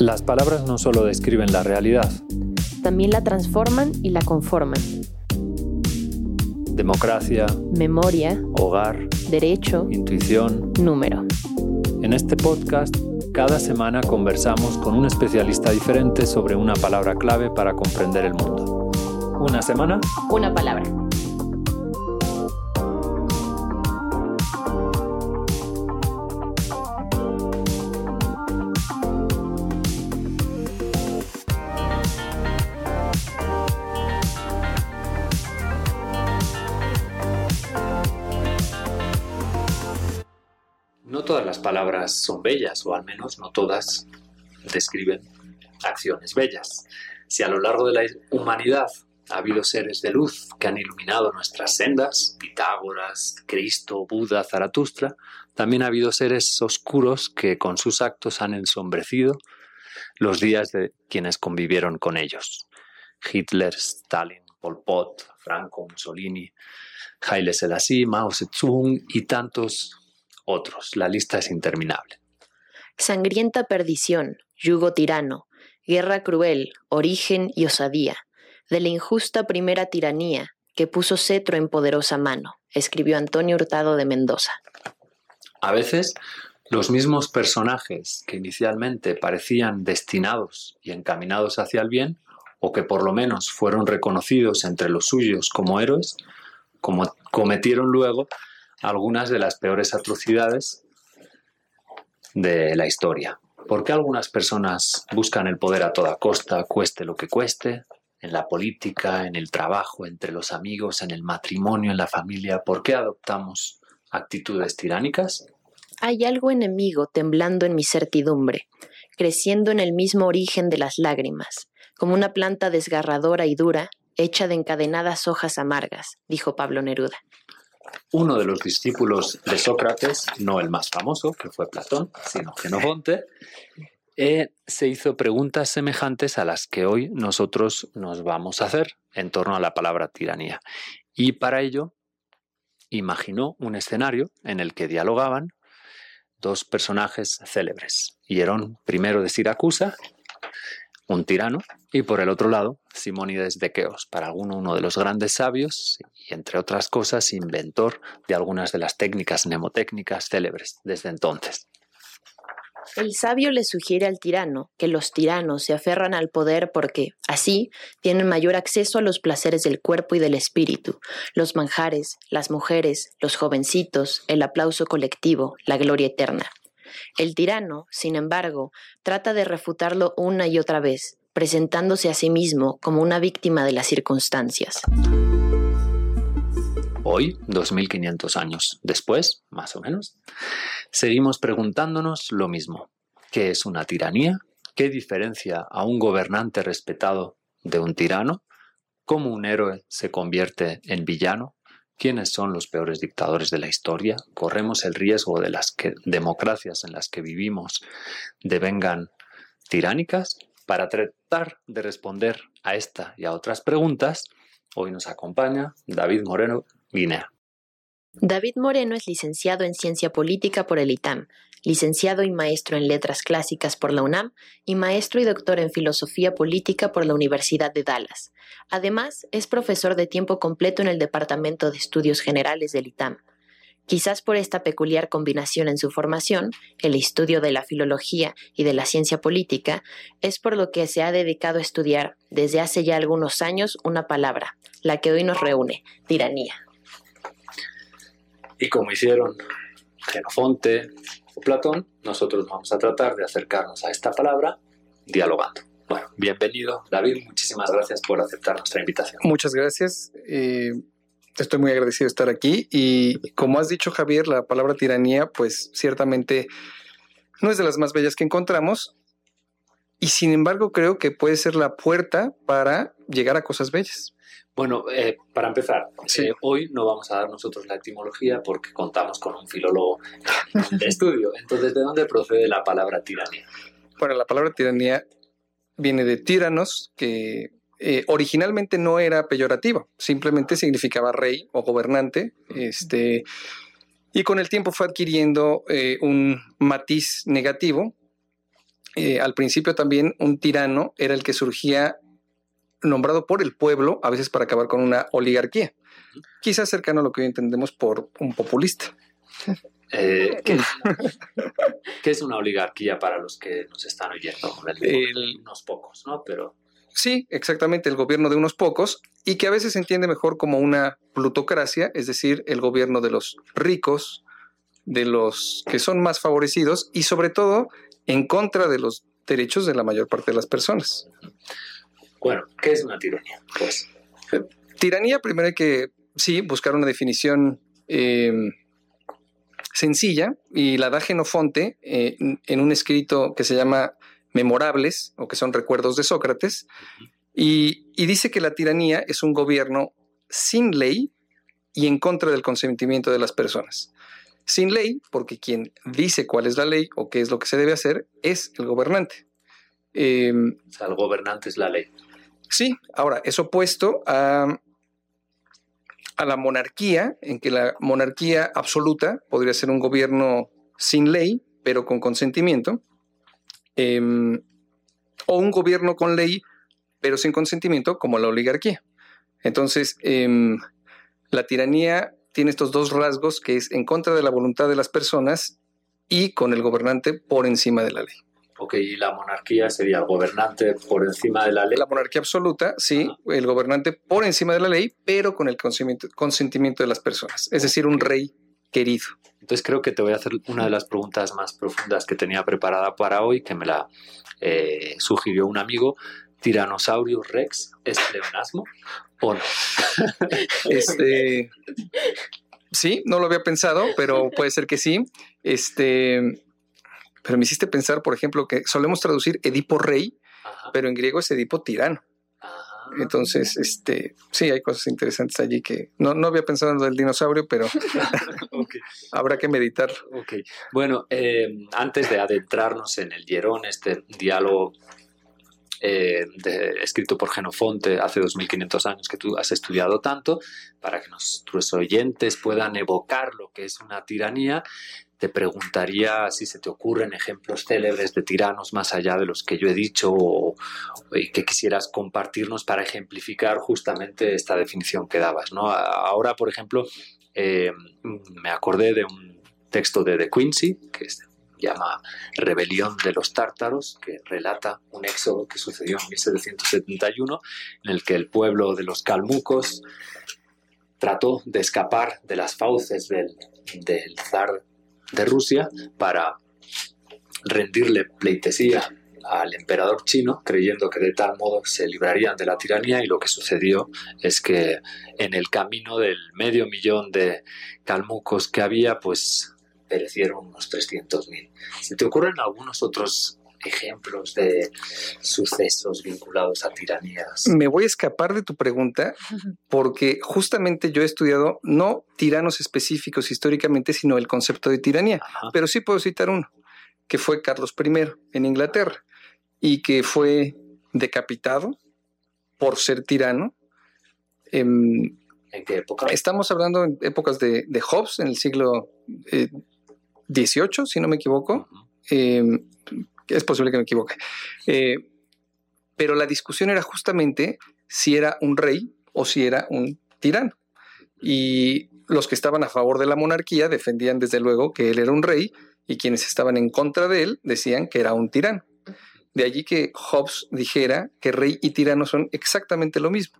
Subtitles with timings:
[0.00, 2.10] Las palabras no solo describen la realidad,
[2.82, 4.80] también la transforman y la conforman.
[6.70, 7.44] Democracia,
[7.76, 11.26] memoria, hogar, derecho, intuición, número.
[12.00, 12.96] En este podcast,
[13.34, 18.90] cada semana conversamos con un especialista diferente sobre una palabra clave para comprender el mundo.
[19.38, 20.99] Una semana, una palabra.
[41.70, 44.08] Palabras son bellas, o al menos no todas
[44.72, 45.20] describen
[45.84, 46.84] acciones bellas.
[47.28, 48.88] Si a lo largo de la humanidad
[49.30, 55.14] ha habido seres de luz que han iluminado nuestras sendas, Pitágoras, Cristo, Buda, Zaratustra,
[55.54, 59.38] también ha habido seres oscuros que con sus actos han ensombrecido
[60.16, 62.66] los días de quienes convivieron con ellos.
[63.32, 66.52] Hitler, Stalin, Pol Pot, Franco, Mussolini,
[67.20, 69.99] Haile Selassie, Mao Zedong y tantos
[70.50, 70.96] otros.
[70.96, 72.20] La lista es interminable.
[72.96, 75.46] Sangrienta perdición, yugo tirano,
[75.86, 78.16] guerra cruel, origen y osadía,
[78.68, 84.04] de la injusta primera tiranía que puso cetro en poderosa mano, escribió Antonio Hurtado de
[84.04, 84.52] Mendoza.
[85.60, 86.14] A veces,
[86.70, 92.18] los mismos personajes que inicialmente parecían destinados y encaminados hacia el bien,
[92.60, 96.16] o que por lo menos fueron reconocidos entre los suyos como héroes,
[96.80, 98.28] como cometieron luego
[98.82, 100.84] algunas de las peores atrocidades
[102.34, 103.40] de la historia.
[103.68, 107.84] ¿Por qué algunas personas buscan el poder a toda costa, cueste lo que cueste?
[108.20, 112.62] En la política, en el trabajo, entre los amigos, en el matrimonio, en la familia.
[112.64, 115.46] ¿Por qué adoptamos actitudes tiránicas?
[116.00, 118.68] Hay algo enemigo temblando en mi certidumbre,
[119.16, 124.48] creciendo en el mismo origen de las lágrimas, como una planta desgarradora y dura, hecha
[124.48, 127.18] de encadenadas hojas amargas, dijo Pablo Neruda.
[128.12, 133.24] Uno de los discípulos de Sócrates, no el más famoso, que fue Platón, sino Genofonte,
[134.16, 139.30] eh, se hizo preguntas semejantes a las que hoy nosotros nos vamos a hacer en
[139.30, 140.60] torno a la palabra tiranía.
[141.14, 141.94] Y para ello
[142.90, 145.54] imaginó un escenario en el que dialogaban
[146.38, 149.96] dos personajes célebres, Hierón I de Siracusa
[151.14, 151.58] un tirano,
[151.92, 155.98] y por el otro lado, Simónides de Queos, para alguno uno de los grandes sabios
[156.28, 161.66] y, entre otras cosas, inventor de algunas de las técnicas mnemotécnicas célebres desde entonces.
[162.96, 167.70] El sabio le sugiere al tirano que los tiranos se aferran al poder porque, así,
[168.00, 170.98] tienen mayor acceso a los placeres del cuerpo y del espíritu,
[171.34, 176.50] los manjares, las mujeres, los jovencitos, el aplauso colectivo, la gloria eterna.
[177.18, 182.78] El tirano, sin embargo, trata de refutarlo una y otra vez, presentándose a sí mismo
[182.80, 184.82] como una víctima de las circunstancias.
[187.02, 190.16] Hoy, 2500 años después, más o menos,
[190.92, 192.90] seguimos preguntándonos lo mismo.
[193.30, 194.38] ¿Qué es una tiranía?
[194.74, 198.42] ¿Qué diferencia a un gobernante respetado de un tirano?
[199.04, 201.56] ¿Cómo un héroe se convierte en villano?
[202.00, 204.16] ¿Quiénes son los peores dictadores de la historia?
[204.32, 207.84] ¿Corremos el riesgo de las democracias en las que vivimos
[208.42, 209.10] devengan
[209.68, 210.38] tiránicas?
[210.64, 214.24] Para tratar de responder a esta y a otras preguntas,
[214.76, 217.30] hoy nos acompaña David Moreno Guinea.
[218.12, 221.28] David Moreno es licenciado en Ciencia Política por el ITAM,
[221.62, 224.32] licenciado y maestro en Letras Clásicas por la UNAM
[224.64, 228.32] y maestro y doctor en Filosofía Política por la Universidad de Dallas.
[228.68, 233.18] Además, es profesor de tiempo completo en el Departamento de Estudios Generales del ITAM.
[233.86, 236.50] Quizás por esta peculiar combinación en su formación,
[236.80, 239.84] el estudio de la filología y de la ciencia política,
[240.20, 244.08] es por lo que se ha dedicado a estudiar desde hace ya algunos años una
[244.08, 246.69] palabra, la que hoy nos reúne, tiranía.
[248.60, 249.36] Y como hicieron
[249.96, 250.90] Genofonte
[251.34, 254.58] o Platón, nosotros vamos a tratar de acercarnos a esta palabra
[255.06, 255.62] dialogando.
[255.88, 259.18] Bueno, bienvenido David, muchísimas gracias por aceptar nuestra invitación.
[259.24, 260.12] Muchas gracias.
[260.28, 260.72] Eh,
[261.38, 265.70] estoy muy agradecido de estar aquí y como has dicho Javier, la palabra tiranía pues
[265.72, 266.46] ciertamente
[267.40, 268.94] no es de las más bellas que encontramos
[270.00, 274.14] y sin embargo creo que puede ser la puerta para llegar a cosas bellas.
[274.56, 275.88] Bueno, eh, para empezar,
[276.18, 279.98] eh, hoy no vamos a dar nosotros la etimología porque contamos con un filólogo
[280.72, 281.32] de estudio.
[281.38, 283.46] Entonces, ¿de dónde procede la palabra tiranía?
[283.98, 285.04] Bueno, la palabra tiranía
[285.76, 292.34] viene de tiranos, que eh, originalmente no era peyorativo, simplemente significaba rey o gobernante.
[292.48, 293.22] Este,
[294.12, 295.64] y con el tiempo fue adquiriendo
[296.02, 297.94] un matiz negativo
[298.96, 301.98] eh, al principio también un tirano era el que surgía
[302.82, 305.74] nombrado por el pueblo, a veces para acabar con una oligarquía.
[306.40, 308.96] Quizás cercano a lo que hoy entendemos por un populista.
[309.92, 314.54] Eh, ¿qué, es una oligarquía para los que nos están oyendo?
[315.40, 316.22] unos pocos, ¿no?
[316.24, 316.54] Pero
[316.94, 320.58] Sí, exactamente, el gobierno de unos pocos y que a veces se entiende mejor como
[320.58, 324.24] una plutocracia, es decir, el gobierno de los ricos,
[324.84, 327.68] de los que son más favorecidos y sobre todo
[328.06, 331.08] en contra de los derechos de la mayor parte de las personas.
[332.20, 333.40] Bueno, ¿qué es una tiranía?
[333.58, 333.88] Pues.
[334.78, 338.52] Tiranía, primero hay que, sí, buscar una definición em,
[339.72, 343.94] sencilla y la da Genofonte eh, en un escrito que se llama
[344.32, 346.66] memorables o que son recuerdos de Sócrates,
[347.34, 349.92] y, dice que la tiranía es un gobierno
[350.28, 351.12] sin ley
[351.72, 353.92] y en contra del consentimiento de las personas.
[354.44, 357.56] Sin ley, porque quien dice cuál es la ley o qué es lo que se
[357.56, 359.26] debe hacer es el gobernante.
[359.92, 361.86] Em, o sea, el gobernante es la ley.
[362.48, 364.60] Sí, ahora, es opuesto a,
[366.16, 371.84] a la monarquía, en que la monarquía absoluta podría ser un gobierno sin ley, pero
[371.84, 372.82] con consentimiento,
[373.76, 374.42] Em,
[375.26, 376.42] o un gobierno con ley,
[377.00, 378.82] pero sin consentimiento, como la oligarquía.
[379.42, 380.58] Entonces, em,
[381.30, 384.88] la tiranía tiene estos dos rasgos, que es en contra de la voluntad de las
[384.88, 385.58] personas
[386.08, 388.16] y con el gobernante por encima de la ley.
[388.58, 391.78] Ok, y la monarquía sería el gobernante por encima de la ley.
[391.78, 396.82] La monarquía absoluta, sí, el gobernante por encima de la ley, pero con el consentimiento
[396.82, 398.34] de las personas, es decir, un rey
[398.70, 399.06] querido.
[399.40, 402.44] Entonces creo que te voy a hacer una de las preguntas más profundas que tenía
[402.44, 403.88] preparada para hoy, que me la
[404.40, 405.96] eh, sugirió un amigo.
[406.40, 408.64] ¿Tiranosaurio Rex es pleonasmo
[409.20, 409.40] o no?
[410.70, 411.50] Este,
[412.72, 415.04] sí, no lo había pensado, pero puede ser que sí.
[415.42, 416.42] Este,
[417.22, 420.18] pero me hiciste pensar, por ejemplo, que solemos traducir Edipo rey,
[420.72, 422.02] pero en griego es Edipo tirano.
[422.98, 426.96] Entonces, este, sí, hay cosas interesantes allí que no, no había pensado en lo del
[426.96, 427.66] dinosaurio, pero
[429.12, 429.90] habrá que meditar.
[430.12, 430.42] Okay.
[430.72, 434.72] Bueno, eh, antes de adentrarnos en el Hierón, este diálogo
[435.80, 436.26] eh,
[436.82, 440.40] escrito por Genofonte hace 2500 años que tú has estudiado tanto,
[440.80, 444.62] para que nuestros oyentes puedan evocar lo que es una tiranía,
[445.20, 449.58] te preguntaría si se te ocurren ejemplos célebres de tiranos más allá de los que
[449.58, 450.54] yo he dicho o,
[451.10, 455.52] que quisieras compartirnos para ejemplificar justamente esta definición que dabas.
[455.52, 455.70] ¿no?
[455.70, 456.86] Ahora, por ejemplo,
[457.34, 457.70] eh,
[458.02, 461.24] me acordé de un texto de De Quincy, que se
[461.60, 462.00] llama
[462.36, 467.40] Rebelión de los Tártaros, que relata un éxodo que sucedió en 1771,
[467.84, 469.82] en el que el pueblo de los calmucos
[471.00, 473.34] trató de escapar de las fauces del,
[474.30, 474.62] zar
[475.12, 475.68] de Rusia
[475.98, 476.36] para
[477.44, 483.02] rendirle pleitesía al emperador chino, creyendo que de tal modo se librarían de la tiranía
[483.02, 483.88] y lo que sucedió
[484.20, 484.78] es que
[485.18, 487.42] en el camino del medio millón de
[487.84, 489.54] calmucos que había, pues
[489.90, 491.50] perecieron unos 300.000.
[491.82, 494.70] ¿Se te ocurren algunos otros ejemplos de
[495.20, 497.48] sucesos vinculados a tiranías?
[497.48, 499.14] Me voy a escapar de tu pregunta
[499.68, 505.20] porque justamente yo he estudiado no tiranos específicos históricamente, sino el concepto de tiranía,
[505.52, 506.48] pero sí puedo citar uno,
[507.08, 507.90] que fue Carlos I
[508.32, 509.04] en Inglaterra
[509.60, 510.56] y que fue
[510.92, 511.76] decapitado
[512.58, 513.54] por ser tirano.
[514.52, 515.18] ¿En
[515.66, 516.06] qué época?
[516.06, 518.88] Estamos hablando en épocas de, Hobbes, en el siglo
[519.32, 519.48] eh,
[520.30, 521.68] 18, si no me equivoco.
[522.08, 522.66] Em,
[523.28, 524.14] es posible que me equivoque.
[524.66, 524.96] Eh,
[525.96, 527.58] pero la discusión era justamente
[527.88, 530.52] si era un rey o si era un tirano.
[531.20, 535.12] Y los que estaban a favor de la monarquía defendían desde luego que él era
[535.12, 535.52] un rey
[535.86, 538.64] y quienes estaban en contra de él decían que era un tirano.
[539.34, 543.38] De allí que Hobbes dijera que rey y tirano son exactamente lo mismo.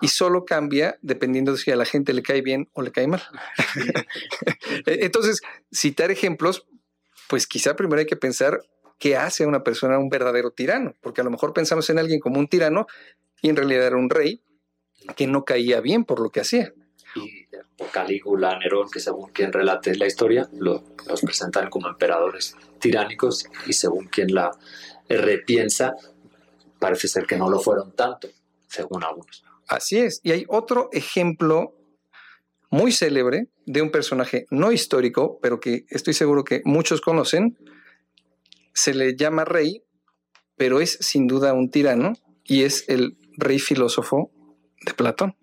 [0.00, 3.06] Y solo cambia dependiendo de si a la gente le cae bien o le cae
[3.06, 3.22] mal.
[4.86, 5.40] Entonces,
[5.72, 6.66] citar ejemplos,
[7.28, 8.62] pues quizá primero hay que pensar
[8.98, 12.20] qué hace a una persona un verdadero tirano, porque a lo mejor pensamos en alguien
[12.20, 12.86] como un tirano
[13.40, 14.42] y en realidad era un rey
[15.16, 16.72] que no caía bien por lo que hacía.
[17.16, 17.46] Y
[17.90, 20.82] Calígula, Nerón, que según quien relate la historia, los
[21.22, 24.52] presentan como emperadores tiránicos y según quien la
[25.08, 25.94] repiensa,
[26.78, 28.28] parece ser que no lo fueron tanto,
[28.66, 29.44] según algunos.
[29.72, 30.20] Así es.
[30.22, 31.74] Y hay otro ejemplo
[32.70, 37.56] muy célebre de un personaje no histórico, pero que estoy seguro que muchos conocen,
[38.74, 39.82] se le llama rey,
[40.56, 42.12] pero es sin duda un tirano
[42.44, 44.30] y es el rey filósofo
[44.84, 45.36] de Platón.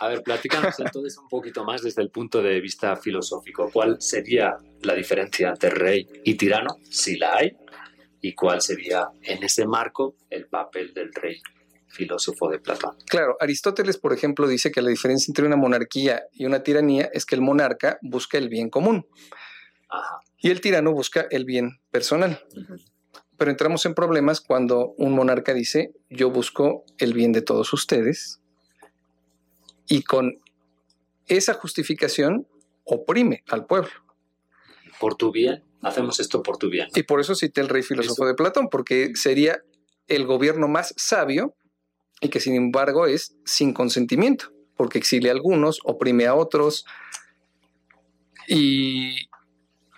[0.00, 3.70] A ver, platícanos entonces un poquito más desde el punto de vista filosófico.
[3.72, 7.56] ¿Cuál sería la diferencia entre rey y tirano, si la hay?
[8.20, 11.40] ¿Y cuál sería en ese marco el papel del rey
[11.92, 12.96] filósofo de Platón?
[13.06, 17.24] Claro, Aristóteles, por ejemplo, dice que la diferencia entre una monarquía y una tiranía es
[17.26, 19.06] que el monarca busca el bien común
[19.88, 20.20] Ajá.
[20.38, 22.42] y el tirano busca el bien personal.
[23.36, 28.40] Pero entramos en problemas cuando un monarca dice, yo busco el bien de todos ustedes
[29.88, 30.40] y con
[31.26, 32.46] esa justificación
[32.84, 33.90] oprime al pueblo.
[35.00, 36.88] Por tu bien, hacemos esto por tu bien.
[36.94, 38.26] Y por eso cité el rey filósofo Eso.
[38.26, 39.62] de Platón, porque sería
[40.08, 41.54] el gobierno más sabio
[42.22, 46.86] y que sin embargo es sin consentimiento, porque exilia a algunos, oprime a otros
[48.48, 49.28] y,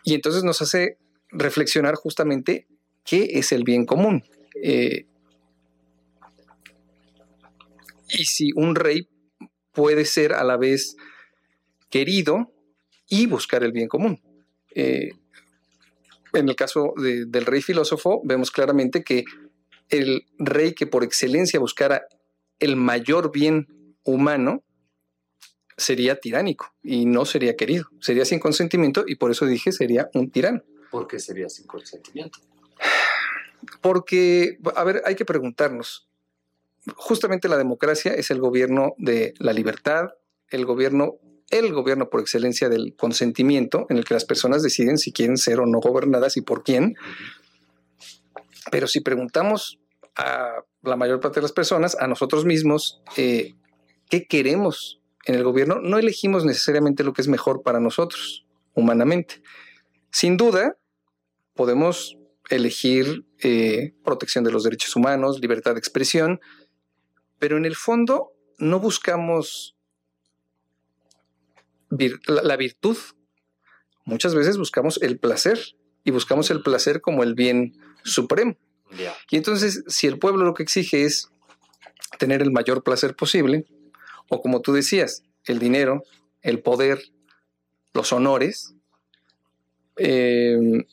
[0.05, 0.99] y entonces nos hace
[1.31, 2.67] reflexionar justamente
[3.05, 4.25] qué es el bien común.
[4.63, 5.07] Eh,
[8.09, 9.09] y si un rey
[9.73, 10.97] puede ser a la vez
[11.91, 12.53] querido
[13.09, 14.21] y buscar el bien común.
[14.75, 15.11] Eh,
[16.33, 19.25] en el caso de- del rey filósofo, vemos claramente que
[19.89, 22.07] el rey que por excelencia buscara
[22.59, 24.63] el mayor bien humano
[25.77, 30.31] sería tiránico y no sería querido, sería sin consentimiento y por eso dije sería un
[30.31, 30.63] tirano.
[30.91, 32.39] ¿Por qué sería sin consentimiento?
[33.81, 36.09] Porque, a ver, hay que preguntarnos,
[36.95, 40.11] justamente la democracia es el gobierno de la libertad,
[40.49, 41.19] el gobierno,
[41.51, 45.61] el gobierno por excelencia del consentimiento, en el que las personas deciden si quieren ser
[45.61, 46.95] o no gobernadas y por quién.
[48.75, 49.79] Pero si preguntamos
[50.17, 53.55] a la mayor parte de las personas, a nosotros mismos, eh,
[54.11, 55.79] ¿qué queremos en el gobierno?
[55.81, 59.43] No elegimos necesariamente lo que es mejor para nosotros, humanamente.
[60.11, 60.77] Sin duda,
[61.55, 62.19] podemos
[62.51, 66.41] elegir eh, protección de los derechos humanos, libertad de expresión,
[67.39, 69.77] pero en el fondo no buscamos
[72.27, 72.97] la virtud.
[74.05, 75.61] Muchas veces buscamos el placer
[76.03, 78.57] y buscamos el placer como el bien supremo.
[79.31, 81.29] Y entonces, si el pueblo lo que exige es
[82.19, 83.65] tener el mayor placer posible,
[84.29, 86.05] o como tú decías, el dinero,
[86.43, 87.03] el poder,
[87.93, 88.75] los honores,
[89.97, 90.85] eh,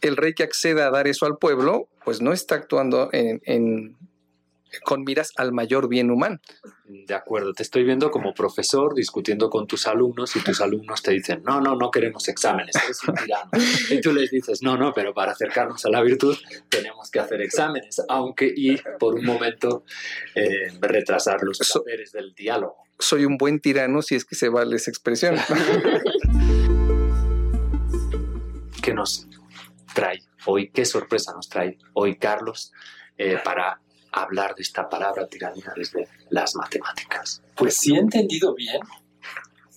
[0.00, 3.96] el rey que acceda a dar eso al pueblo, pues no está actuando en- en-
[4.84, 6.38] con miras al mayor bien humano.
[6.84, 11.12] De acuerdo, te estoy viendo como profesor discutiendo con tus alumnos y tus alumnos te
[11.12, 13.50] dicen, no, no, no queremos exámenes, eres un tirano.
[13.90, 16.36] Y tú les dices, no, no, pero para acercarnos a la virtud
[16.68, 19.84] tenemos que hacer exámenes, aunque y por un momento
[20.34, 22.76] eh, retrasar los placeres del diálogo.
[22.98, 25.36] Soy un buen tirano si es que se vale esa expresión.
[28.82, 29.28] ¿Qué nos
[29.94, 30.70] trae hoy?
[30.70, 32.72] ¿Qué sorpresa nos trae hoy Carlos
[33.18, 33.80] eh, para
[34.22, 37.42] hablar de esta palabra tiranía desde las matemáticas?
[37.54, 38.80] Pues si he entendido bien,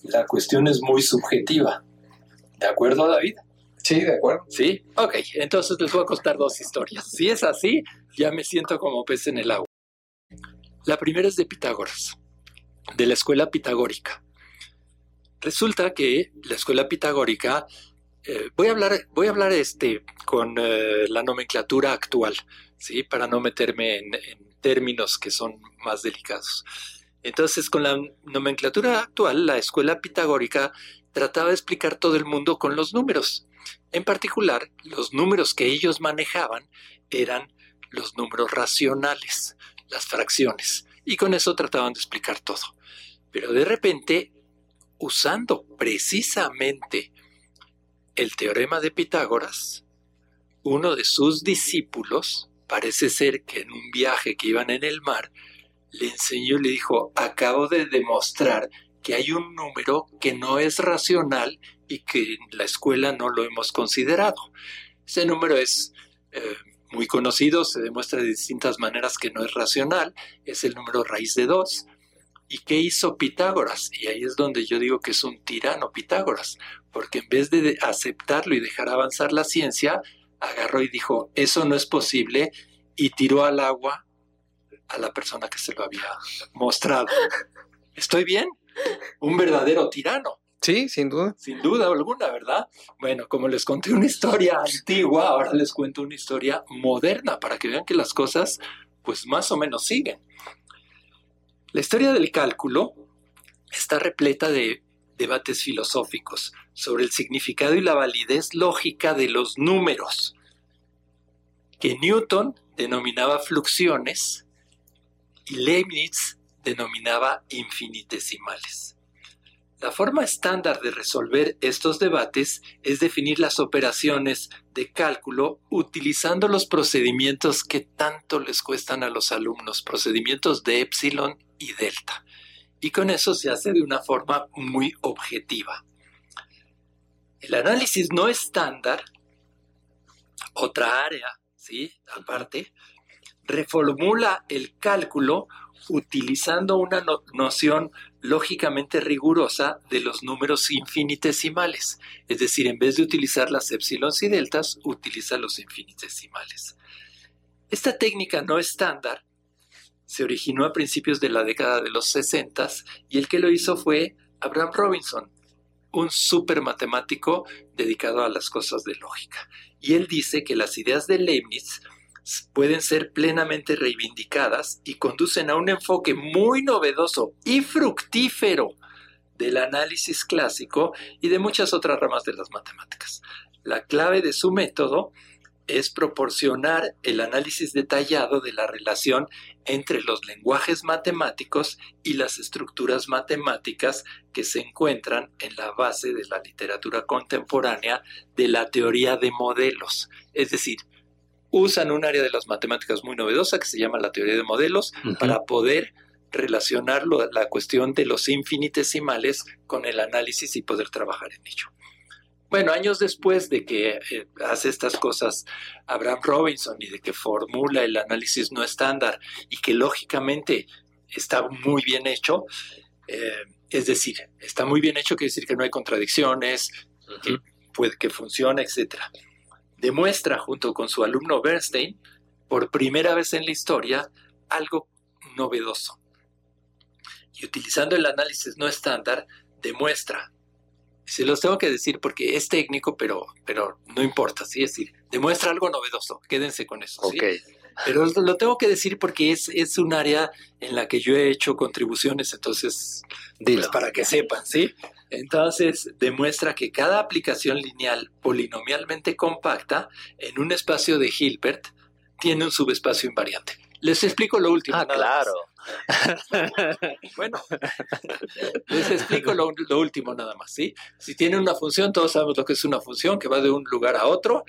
[0.04, 1.82] la cuestión es muy subjetiva.
[2.58, 3.36] ¿De acuerdo, David?
[3.82, 4.44] sí, de acuerdo.
[4.48, 4.84] Sí.
[4.96, 7.10] Ok, entonces les voy a contar dos historias.
[7.10, 7.82] Si es así,
[8.16, 9.66] ya me siento como pez en el agua.
[10.86, 12.18] La primera es de Pitágoras,
[12.96, 14.22] de la escuela pitagórica.
[15.40, 17.66] Resulta que la escuela pitagórica,
[18.24, 22.34] eh, voy a hablar, voy a hablar este, con eh, la nomenclatura actual,
[22.80, 23.04] ¿sí?
[23.04, 26.64] para no meterme en, en términos que son más delicados.
[27.22, 30.72] Entonces, con la nomenclatura actual, la escuela pitagórica
[31.12, 33.46] trataba de explicar todo el mundo con los números.
[33.92, 36.68] En particular, los números que ellos manejaban
[37.10, 37.52] eran
[37.90, 39.56] los números racionales,
[39.88, 42.74] las fracciones, y con eso trataban de explicar todo.
[43.30, 44.32] Pero de repente,
[44.98, 47.12] usando precisamente
[48.14, 49.84] el teorema de Pitágoras,
[50.62, 55.32] uno de sus discípulos, parece ser que en un viaje que iban en el mar,
[55.90, 58.70] le enseñó y le dijo, acabo de demostrar
[59.02, 61.58] que hay un número que no es racional
[61.88, 64.52] y que en la escuela no lo hemos considerado.
[65.04, 65.92] Ese número es
[66.30, 66.54] eh,
[66.92, 71.34] muy conocido, se demuestra de distintas maneras que no es racional, es el número raíz
[71.34, 71.86] de 2.
[72.48, 73.90] ¿Y qué hizo Pitágoras?
[73.92, 76.56] Y ahí es donde yo digo que es un tirano Pitágoras,
[76.92, 80.02] porque en vez de aceptarlo y dejar avanzar la ciencia,
[80.40, 82.50] agarró y dijo, eso no es posible,
[82.96, 84.06] y tiró al agua
[84.88, 86.04] a la persona que se lo había
[86.54, 87.06] mostrado.
[87.94, 88.48] ¿Estoy bien?
[89.20, 91.34] Un verdadero tirano Sí, sin duda.
[91.38, 92.68] sin duda alguna, ¿verdad?
[93.00, 97.68] Bueno, como les conté una historia antigua, ahora les cuento una historia moderna para que
[97.68, 98.58] vean que las cosas,
[99.02, 100.20] pues más o menos siguen.
[101.72, 102.92] La historia del cálculo
[103.70, 104.82] está repleta de
[105.20, 110.34] debates filosóficos sobre el significado y la validez lógica de los números,
[111.78, 114.46] que Newton denominaba fluxiones
[115.44, 118.96] y Leibniz denominaba infinitesimales.
[119.80, 126.66] La forma estándar de resolver estos debates es definir las operaciones de cálculo utilizando los
[126.66, 132.24] procedimientos que tanto les cuestan a los alumnos, procedimientos de epsilon y delta.
[132.80, 135.84] Y con eso se hace de una forma muy objetiva.
[137.40, 139.02] El análisis no estándar,
[140.54, 141.92] otra área, ¿sí?
[142.16, 142.72] Aparte,
[143.44, 145.48] reformula el cálculo
[145.88, 151.98] utilizando una noción lógicamente rigurosa de los números infinitesimales.
[152.28, 156.76] Es decir, en vez de utilizar las épsilons y deltas, utiliza los infinitesimales.
[157.70, 159.24] Esta técnica no estándar
[160.10, 162.68] se originó a principios de la década de los 60
[163.08, 165.30] y el que lo hizo fue Abraham Robinson,
[165.92, 167.44] un super matemático
[167.76, 169.48] dedicado a las cosas de lógica.
[169.80, 171.82] Y él dice que las ideas de Leibniz
[172.52, 178.70] pueden ser plenamente reivindicadas y conducen a un enfoque muy novedoso y fructífero
[179.38, 183.22] del análisis clásico y de muchas otras ramas de las matemáticas.
[183.62, 185.12] La clave de su método
[185.66, 189.28] es proporcionar el análisis detallado de la relación
[189.64, 196.24] entre los lenguajes matemáticos y las estructuras matemáticas que se encuentran en la base de
[196.28, 198.02] la literatura contemporánea
[198.36, 200.78] de la teoría de modelos, es decir,
[201.50, 204.92] usan un área de las matemáticas muy novedosa que se llama la teoría de modelos
[205.18, 205.94] para poder
[206.30, 211.66] relacionar la cuestión de los infinitesimales con el análisis y poder trabajar en ello.
[212.50, 215.44] Bueno, años después de que eh, hace estas cosas
[215.86, 220.66] Abraham Robinson y de que formula el análisis no estándar y que lógicamente
[221.08, 222.44] está muy bien hecho,
[223.06, 226.70] eh, es decir, está muy bien hecho, quiere decir que no hay contradicciones,
[227.22, 227.38] que,
[227.72, 229.10] puede, que funciona, etcétera
[229.80, 231.98] demuestra junto con su alumno Bernstein,
[232.48, 234.10] por primera vez en la historia,
[234.48, 234.88] algo
[235.36, 235.98] novedoso.
[237.34, 239.26] Y utilizando el análisis no estándar,
[239.62, 240.32] demuestra,
[241.10, 244.62] se los tengo que decir porque es técnico, pero, pero no importa, ¿sí?
[244.62, 247.02] es decir, demuestra algo novedoso, quédense con eso.
[247.10, 247.18] ¿sí?
[247.84, 251.30] Pero lo tengo que decir porque es, es un área en la que yo he
[251.30, 253.02] hecho contribuciones, entonces,
[253.44, 254.72] pues, para que sepan, ¿sí?
[255.10, 261.68] Entonces, demuestra que cada aplicación lineal polinomialmente compacta en un espacio de Hilbert
[262.20, 263.54] tiene un subespacio invariante.
[263.80, 264.76] Les explico lo último.
[264.76, 265.32] Ah, claro.
[267.16, 267.40] bueno,
[268.68, 270.74] les explico lo, último nada más, ¿sí?
[270.98, 273.64] Si tiene una función, todos sabemos lo que es una función que va de un
[273.70, 274.44] lugar a otro,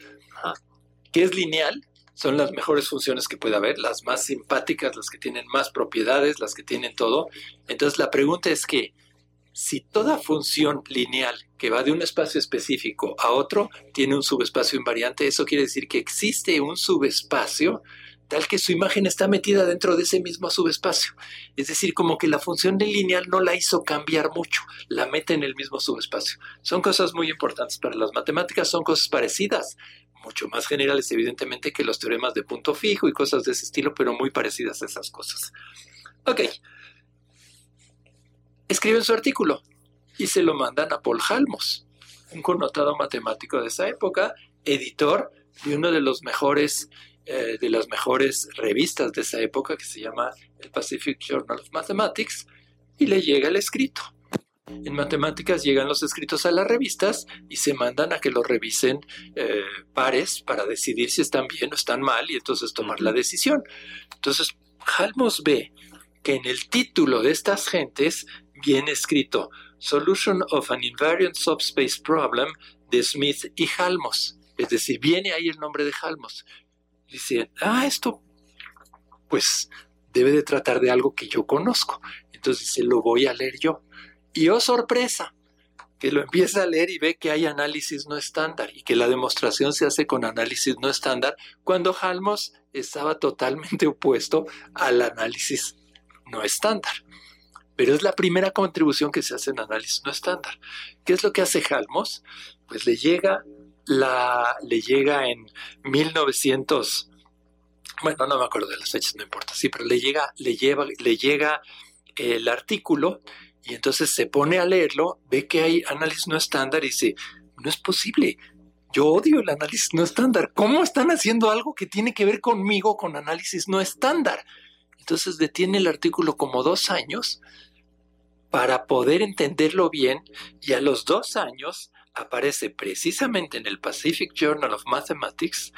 [1.12, 1.82] que es lineal,
[2.14, 6.40] son las mejores funciones que puede haber, las más simpáticas, las que tienen más propiedades,
[6.40, 7.28] las que tienen todo.
[7.68, 8.94] Entonces la pregunta es que
[9.54, 14.78] si toda función lineal que va de un espacio específico a otro tiene un subespacio
[14.78, 17.82] invariante, eso quiere decir que existe un subespacio
[18.32, 21.14] tal que su imagen está metida dentro de ese mismo subespacio.
[21.58, 25.34] Es decir, como que la función de lineal no la hizo cambiar mucho, la mete
[25.34, 26.40] en el mismo subespacio.
[26.62, 29.76] Son cosas muy importantes para las matemáticas, son cosas parecidas,
[30.24, 33.94] mucho más generales evidentemente que los teoremas de punto fijo y cosas de ese estilo,
[33.94, 35.52] pero muy parecidas a esas cosas.
[36.26, 36.40] Ok,
[38.70, 39.62] escriben su artículo
[40.18, 41.86] y se lo mandan a Paul Halmos,
[42.32, 45.34] un connotado matemático de esa época, editor
[45.66, 46.90] de uno de los mejores
[47.26, 51.72] eh, de las mejores revistas de esa época que se llama el Pacific Journal of
[51.72, 52.48] Mathematics
[52.98, 54.02] y le llega el escrito.
[54.68, 59.00] En matemáticas llegan los escritos a las revistas y se mandan a que los revisen
[59.36, 59.62] eh,
[59.94, 63.64] pares para decidir si están bien o están mal y entonces tomar la decisión.
[64.16, 64.56] Entonces,
[64.98, 65.74] Halmos ve
[66.24, 68.26] que en el título de estas gentes
[68.64, 72.50] viene escrito Solution of an Invariant Subspace Problem
[72.90, 74.38] de Smith y Halmos.
[74.58, 76.46] Es decir, viene ahí el nombre de Halmos.
[77.12, 78.22] Dice, ah, esto,
[79.28, 79.70] pues
[80.14, 82.02] debe de tratar de algo que yo conozco.
[82.32, 83.84] Entonces se lo voy a leer yo.
[84.34, 85.34] Y oh sorpresa,
[86.00, 89.08] que lo empieza a leer y ve que hay análisis no estándar y que la
[89.08, 95.76] demostración se hace con análisis no estándar cuando Halmos estaba totalmente opuesto al análisis
[96.32, 96.94] no estándar
[97.82, 100.60] pero es la primera contribución que se hace en análisis no estándar.
[101.04, 102.24] ¿Qué es lo que hace Halmos?
[102.68, 103.44] Pues le llega,
[103.86, 105.48] la, le llega en
[105.84, 107.10] 1900,
[108.04, 110.86] bueno, no me acuerdo de las fechas, no importa, sí, pero le llega, le lleva,
[110.86, 111.62] le llega
[112.16, 113.22] el artículo
[113.64, 117.16] y entonces se pone a leerlo, ve que hay análisis no estándar y dice,
[117.58, 118.38] no es posible,
[118.94, 120.52] yo odio el análisis no estándar.
[120.54, 124.44] ¿Cómo están haciendo algo que tiene que ver conmigo con análisis no estándar?
[125.00, 127.42] Entonces detiene el artículo como dos años
[128.50, 130.24] para poder entenderlo bien
[130.62, 135.72] y a los dos años aparece precisamente en el Pacific Journal of Mathematics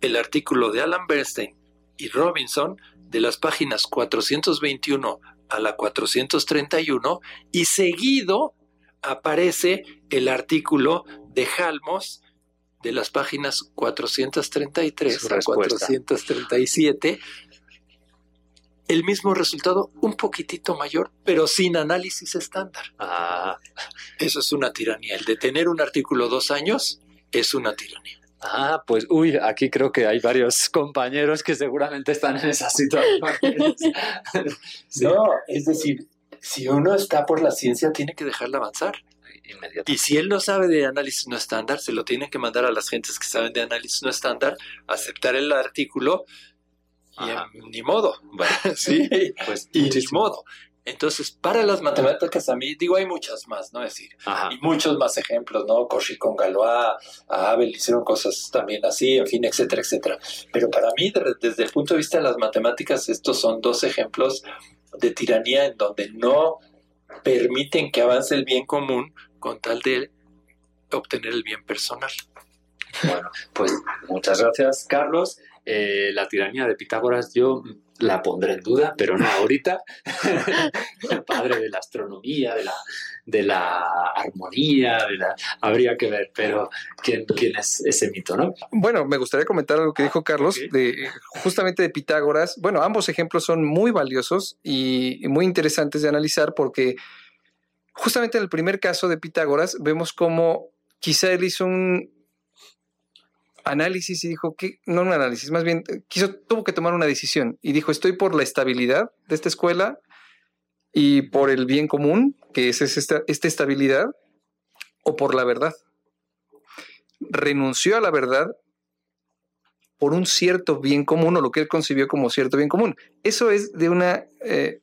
[0.00, 1.56] el artículo de Alan Bernstein
[1.96, 7.20] y Robinson de las páginas 421 a la 431
[7.52, 8.54] y seguido
[9.02, 12.22] aparece el artículo de Halmos
[12.82, 17.20] de las páginas 433 a 437
[18.90, 22.84] el mismo resultado un poquitito mayor, pero sin análisis estándar.
[22.98, 23.56] Ah.
[24.18, 25.14] Eso es una tiranía.
[25.14, 27.00] El de tener un artículo dos años
[27.30, 28.18] es una tiranía.
[28.40, 33.20] Ah, pues uy, aquí creo que hay varios compañeros que seguramente están en esa situación.
[35.00, 36.08] No, es decir,
[36.40, 38.96] si uno está por la ciencia, tiene que dejarla avanzar.
[39.86, 42.72] Y si él no sabe de análisis no estándar, se lo tiene que mandar a
[42.72, 46.24] las gentes que saben de análisis no estándar, aceptar el artículo
[47.20, 48.14] y ni modo.
[48.76, 49.08] sí,
[49.46, 50.44] pues y ni modo.
[50.84, 53.82] Entonces, para las matemáticas a mí, digo, hay muchas más, ¿no?
[53.82, 54.16] Es decir,
[54.50, 55.86] y muchos más ejemplos, ¿no?
[55.86, 60.18] Cauchy con Galois, a Abel hicieron cosas también así, en fin, etcétera, etcétera.
[60.52, 64.42] Pero para mí, desde el punto de vista de las matemáticas, estos son dos ejemplos
[64.98, 66.58] de tiranía en donde no
[67.22, 70.10] permiten que avance el bien común con tal de
[70.90, 72.10] obtener el bien personal.
[73.02, 73.72] Bueno, pues
[74.08, 75.38] muchas gracias, Carlos.
[75.64, 77.62] Eh, la tiranía de Pitágoras yo
[77.98, 79.82] la pondré en duda, pero no ahorita.
[81.10, 82.74] el padre de la astronomía, de la,
[83.26, 85.34] de la armonía, de la...
[85.60, 86.70] habría que ver, pero
[87.02, 88.54] ¿quién, ¿quién, es ese mito, no?
[88.72, 91.08] Bueno, me gustaría comentar algo que dijo Carlos, de,
[91.42, 92.56] justamente de Pitágoras.
[92.60, 96.96] Bueno, ambos ejemplos son muy valiosos y muy interesantes de analizar porque
[97.92, 100.68] justamente en el primer caso de Pitágoras vemos cómo
[101.00, 102.19] quizá él hizo un
[103.64, 107.06] análisis y dijo que, no un análisis, más bien eh, quiso, tuvo que tomar una
[107.06, 109.98] decisión y dijo, estoy por la estabilidad de esta escuela
[110.92, 114.06] y por el bien común, que es esta, esta estabilidad,
[115.02, 115.72] o por la verdad.
[117.20, 118.48] Renunció a la verdad
[119.98, 122.96] por un cierto bien común o lo que él concibió como cierto bien común.
[123.22, 124.80] Eso es de una eh,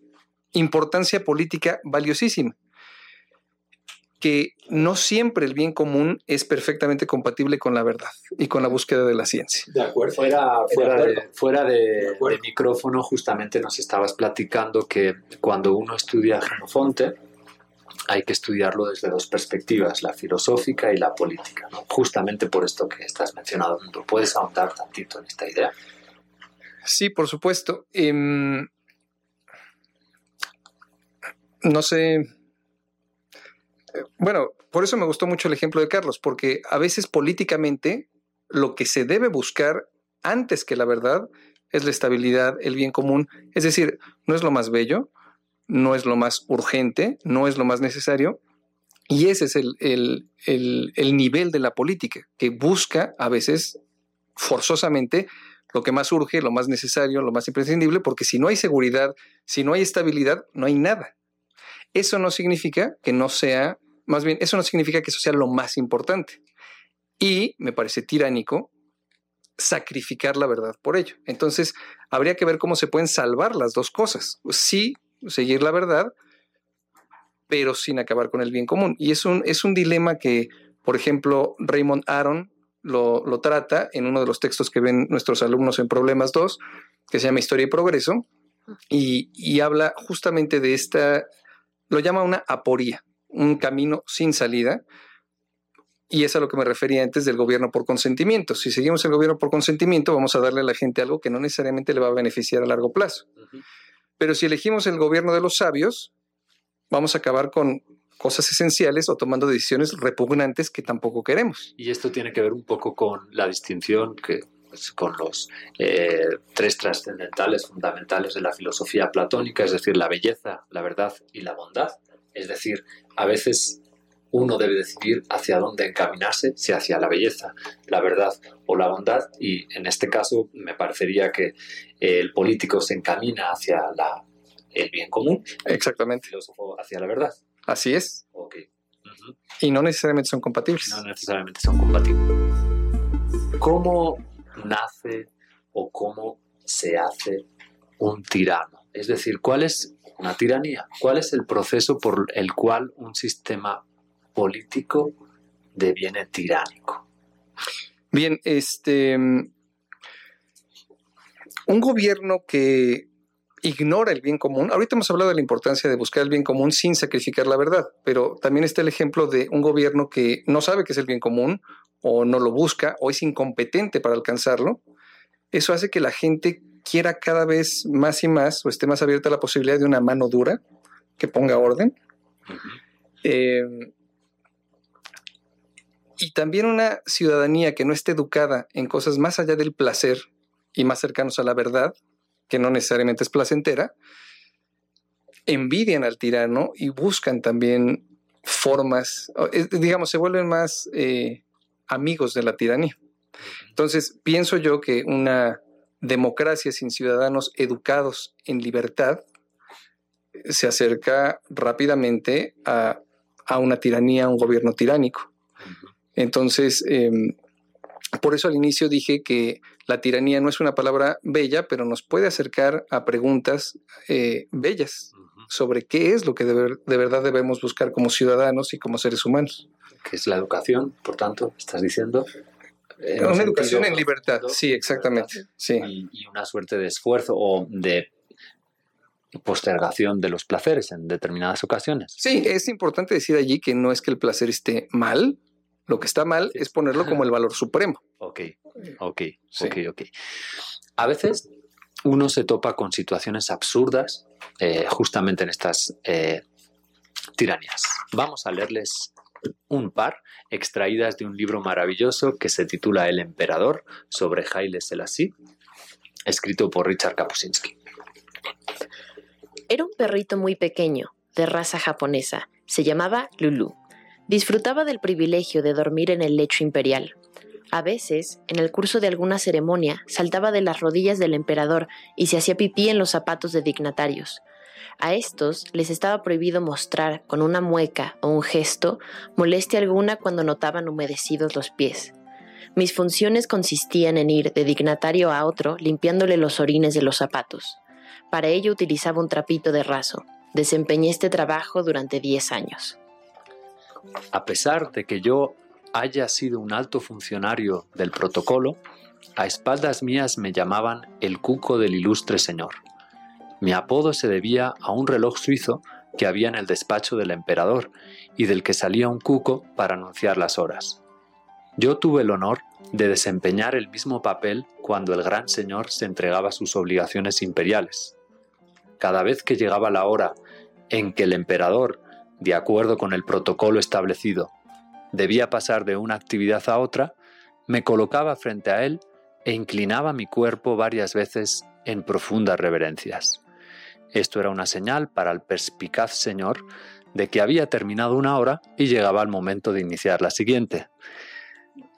[0.53, 2.55] importancia política valiosísima
[4.19, 8.67] que no siempre el bien común es perfectamente compatible con la verdad y con la
[8.67, 9.63] búsqueda de la ciencia.
[9.67, 10.15] De acuerdo.
[10.15, 10.51] Fuera,
[11.33, 17.13] fuera, de, micrófono, justamente nos estabas platicando que cuando uno estudia Genofonte,
[18.07, 23.03] hay que estudiarlo desde dos perspectivas, la filosófica y la política, justamente por esto que
[23.03, 24.03] estás mencionando.
[24.07, 25.71] ¿Puedes ahondar tantito en esta idea?
[26.85, 27.85] Sí, por supuesto.
[27.93, 28.67] Em,
[31.63, 32.36] no sé
[34.17, 38.09] bueno, por eso me gustó mucho el ejemplo de Carlos, porque a veces políticamente
[38.49, 39.87] lo que se debe buscar
[40.23, 41.29] antes que la verdad
[41.71, 43.27] es la estabilidad, el bien común.
[43.53, 45.09] Es decir, no es lo más bello,
[45.67, 48.39] no es lo más urgente, no es lo más necesario.
[49.09, 49.75] Y ese es el,
[50.45, 53.79] el nivel de la política, que busca a veces
[54.35, 55.27] forzosamente
[55.73, 59.15] lo que más urge, lo más necesario, lo más imprescindible, porque si no hay seguridad,
[59.45, 61.16] si no hay estabilidad, no hay nada.
[61.93, 65.47] Eso no significa que no sea más bien, eso no significa que eso sea lo
[65.47, 66.41] más importante.
[67.19, 68.71] Y me parece tiránico
[69.57, 71.15] sacrificar la verdad por ello.
[71.25, 71.73] Entonces,
[72.09, 74.39] habría que ver cómo se pueden salvar las dos cosas.
[74.49, 74.93] Sí,
[75.27, 76.13] seguir la verdad,
[77.47, 78.95] pero sin acabar con el bien común.
[78.97, 80.47] Y es un, es un dilema que,
[80.83, 85.43] por ejemplo, Raymond Aron lo, lo trata en uno de los textos que ven nuestros
[85.43, 86.59] alumnos en Problemas 2,
[87.09, 88.25] que se llama Historia y Progreso,
[88.89, 91.25] y, y habla justamente de esta,
[91.89, 94.83] lo llama una aporía un camino sin salida.
[96.09, 98.55] Y es a lo que me refería antes del gobierno por consentimiento.
[98.55, 101.39] Si seguimos el gobierno por consentimiento, vamos a darle a la gente algo que no
[101.39, 103.25] necesariamente le va a beneficiar a largo plazo.
[104.17, 106.13] Pero si elegimos el gobierno de los sabios,
[106.89, 107.83] vamos a acabar con
[108.17, 111.75] cosas esenciales o tomando decisiones repugnantes que tampoco queremos.
[111.77, 114.39] Y esto tiene que ver un poco con la distinción que
[114.69, 115.49] pues, con los
[115.79, 121.41] eh, tres trascendentales fundamentales de la filosofía platónica, es decir, la belleza, la verdad y
[121.41, 121.89] la bondad.
[122.33, 122.83] Es decir,
[123.15, 123.81] a veces
[124.31, 127.53] uno debe decidir hacia dónde encaminarse, si hacia la belleza,
[127.87, 128.33] la verdad
[128.65, 129.21] o la bondad.
[129.39, 131.53] Y en este caso me parecería que
[131.99, 134.23] el político se encamina hacia la,
[134.69, 135.43] el bien común.
[135.65, 136.27] Exactamente.
[136.27, 137.33] El filósofo hacia la verdad.
[137.65, 138.27] Así es.
[139.61, 140.89] Y no necesariamente son compatibles.
[140.89, 142.37] No necesariamente son compatibles.
[143.59, 144.17] ¿Cómo
[144.65, 145.29] nace
[145.73, 147.45] o cómo se hace
[147.99, 148.85] un tirano?
[148.93, 150.87] Es decir, ¿cuál es una tiranía.
[150.99, 153.85] ¿Cuál es el proceso por el cual un sistema
[154.33, 155.13] político
[155.73, 157.07] deviene tiránico?
[158.11, 159.15] Bien, este
[161.67, 163.09] un gobierno que
[163.61, 164.71] ignora el bien común.
[164.71, 167.87] Ahorita hemos hablado de la importancia de buscar el bien común sin sacrificar la verdad,
[168.03, 171.19] pero también está el ejemplo de un gobierno que no sabe qué es el bien
[171.19, 171.61] común
[172.01, 174.81] o no lo busca o es incompetente para alcanzarlo.
[175.51, 179.29] Eso hace que la gente quiera cada vez más y más o esté más abierta
[179.29, 180.61] a la posibilidad de una mano dura
[181.17, 181.95] que ponga orden.
[183.23, 183.63] Eh,
[186.19, 190.17] y también una ciudadanía que no esté educada en cosas más allá del placer
[190.73, 191.93] y más cercanos a la verdad,
[192.47, 193.93] que no necesariamente es placentera,
[195.45, 198.07] envidian al tirano y buscan también
[198.43, 199.31] formas,
[199.71, 201.43] digamos, se vuelven más eh,
[201.87, 202.97] amigos de la tiranía.
[203.69, 205.61] Entonces, pienso yo que una
[206.01, 209.19] democracia sin ciudadanos educados en libertad
[210.33, 213.01] eh, se acerca rápidamente a,
[213.59, 215.31] una tiranía, a un gobierno tiránico.
[216.13, 217.35] Entonces, em,
[218.21, 222.03] por eso al inicio dije que la tiranía no es una palabra bella, pero nos
[222.03, 225.13] puede acercar a preguntas eh, bellas
[225.47, 229.69] sobre qué es lo que de, verdad debemos buscar como ciudadanos y como seres humanos.
[230.03, 232.25] Que es la educación, por tanto, estás diciendo.
[232.99, 235.45] una educación en libertad, sí, exactamente.
[235.55, 235.79] Sí.
[236.11, 238.11] Y, una suerte de esfuerzo o de
[239.43, 242.13] postergación de los placeres en determinadas ocasiones.
[242.17, 245.37] Sí, es importante decir allí que no es que el placer esté mal,
[245.87, 248.01] lo que está mal es ponerlo como el valor supremo.
[248.19, 248.41] Ok,
[248.99, 249.21] ok,
[249.61, 250.01] ok, ok.
[250.97, 251.49] A veces
[252.03, 254.27] uno se topa con situaciones absurdas
[254.59, 256.43] eh, justamente en estas eh,
[257.35, 257.83] tiranías.
[258.13, 259.13] Vamos a leerles
[259.67, 260.17] un par
[260.49, 265.33] extraídas de un libro maravilloso que se titula El emperador sobre Haile Selassie,
[266.25, 267.77] escrito por Richard Kapuscinski.
[269.69, 272.49] Era un perrito muy pequeño, de raza japonesa.
[272.65, 273.75] Se llamaba Lulu.
[274.27, 277.15] Disfrutaba del privilegio de dormir en el lecho imperial.
[277.71, 281.87] A veces, en el curso de alguna ceremonia, saltaba de las rodillas del emperador
[282.17, 284.41] y se hacía pipí en los zapatos de dignatarios.
[284.99, 288.99] A estos les estaba prohibido mostrar con una mueca o un gesto
[289.37, 292.13] molestia alguna cuando notaban humedecidos los pies.
[292.75, 297.77] Mis funciones consistían en ir de dignatario a otro limpiándole los orines de los zapatos.
[298.29, 300.25] Para ello utilizaba un trapito de raso.
[300.53, 302.97] Desempeñé este trabajo durante 10 años.
[304.31, 305.55] A pesar de que yo
[305.93, 308.77] haya sido un alto funcionario del protocolo,
[309.35, 312.75] a espaldas mías me llamaban el cuco del ilustre señor.
[313.61, 315.81] Mi apodo se debía a un reloj suizo
[316.17, 317.91] que había en el despacho del emperador
[318.35, 321.01] y del que salía un cuco para anunciar las horas.
[321.77, 322.59] Yo tuve el honor
[322.91, 328.15] de desempeñar el mismo papel cuando el gran señor se entregaba sus obligaciones imperiales.
[328.97, 330.33] Cada vez que llegaba la hora
[330.89, 331.99] en que el emperador,
[332.39, 334.51] de acuerdo con el protocolo establecido,
[335.11, 337.13] debía pasar de una actividad a otra,
[337.67, 338.99] me colocaba frente a él
[339.45, 343.41] e inclinaba mi cuerpo varias veces en profundas reverencias.
[344.11, 346.65] Esto era una señal para el perspicaz señor
[347.13, 350.87] de que había terminado una hora y llegaba el momento de iniciar la siguiente.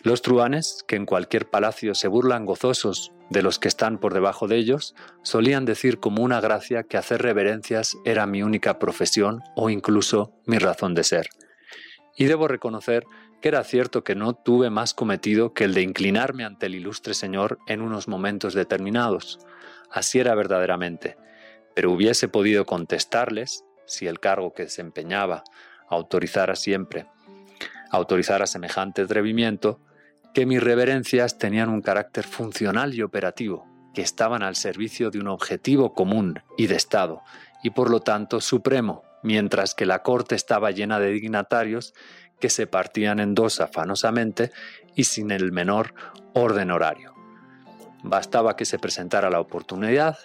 [0.02, 4.48] Los truanes, que en cualquier palacio se burlan gozosos de los que están por debajo
[4.48, 9.70] de ellos, solían decir como una gracia que hacer reverencias era mi única profesión o
[9.70, 11.30] incluso mi razón de ser.
[12.18, 13.06] Y debo reconocer
[13.42, 17.14] que era cierto que no tuve más cometido que el de inclinarme ante el ilustre
[17.14, 19.40] Señor en unos momentos determinados.
[19.92, 21.18] Así era verdaderamente,
[21.76, 25.44] pero hubiese podido contestarles, si el cargo que desempeñaba
[25.88, 27.08] autorizara siempre,
[27.90, 29.80] autorizara semejante atrevimiento,
[30.34, 35.28] que mis reverencias tenían un carácter funcional y operativo, que estaban al servicio de un
[35.28, 37.22] objetivo común y de Estado,
[37.64, 41.94] y por lo tanto supremo, mientras que la corte estaba llena de dignatarios
[42.40, 44.52] que se partían en dos afanosamente
[44.96, 45.94] y sin el menor
[46.34, 47.14] orden horario.
[48.04, 50.18] Bastaba que se presentara la oportunidad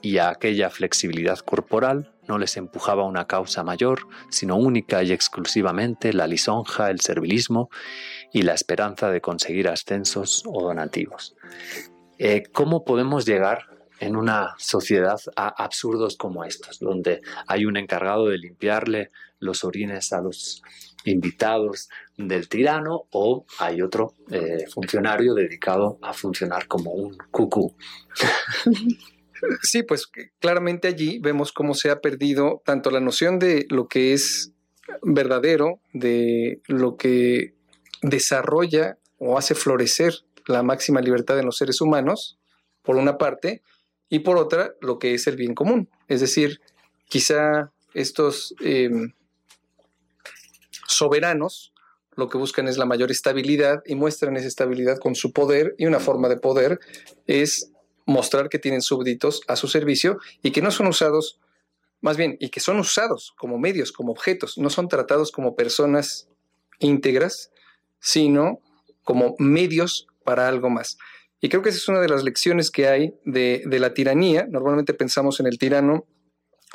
[0.00, 6.12] y a aquella flexibilidad corporal no les empujaba una causa mayor, sino única y exclusivamente
[6.12, 7.70] la lisonja, el servilismo
[8.32, 11.34] y la esperanza de conseguir ascensos o donativos.
[12.18, 13.66] Eh, ¿Cómo podemos llegar
[14.00, 20.12] en una sociedad a absurdos como estos, donde hay un encargado de limpiarle los orines
[20.12, 20.62] a los
[21.04, 27.74] invitados del tirano o hay otro eh, funcionario dedicado a funcionar como un cucú.
[29.62, 34.12] Sí, pues claramente allí vemos cómo se ha perdido tanto la noción de lo que
[34.12, 34.52] es
[35.02, 37.54] verdadero, de lo que
[38.02, 40.14] desarrolla o hace florecer
[40.46, 42.38] la máxima libertad en los seres humanos,
[42.82, 43.62] por una parte,
[44.08, 45.88] y por otra, lo que es el bien común.
[46.08, 46.60] Es decir,
[47.08, 49.12] quizá estos em,
[50.86, 51.72] soberanos
[52.16, 55.86] lo que buscan es la mayor estabilidad y muestran esa estabilidad con su poder y
[55.86, 56.78] una forma de poder
[57.26, 57.72] es
[58.06, 61.40] mostrar que tienen súbditos a su servicio y que no son usados,
[62.00, 66.28] más bien, y que son usados como medios, como objetos, no son tratados como personas
[66.78, 67.50] íntegras,
[68.00, 68.60] sino
[69.02, 70.98] como medios para algo más.
[71.40, 74.46] Y creo que esa es una de las lecciones que hay de, la tiranía.
[74.48, 76.06] Normalmente pensamos en el tirano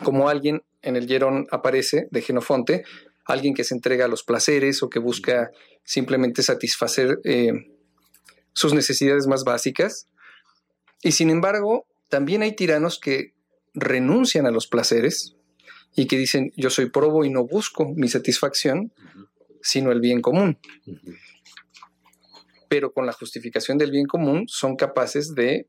[0.03, 2.83] como alguien, en el Hierón aparece, de Genofonte,
[3.25, 5.51] alguien que se entrega a los placeres o que busca
[5.83, 7.51] simplemente satisfacer eh,
[8.53, 10.07] sus necesidades más básicas.
[11.01, 13.33] Y sin embargo, también hay tiranos que
[13.73, 15.35] renuncian a los placeres
[15.95, 18.93] y que dicen, yo soy probo y no busco mi satisfacción,
[19.61, 20.57] sino el bien común.
[22.67, 25.67] Pero con la justificación del bien común son capaces de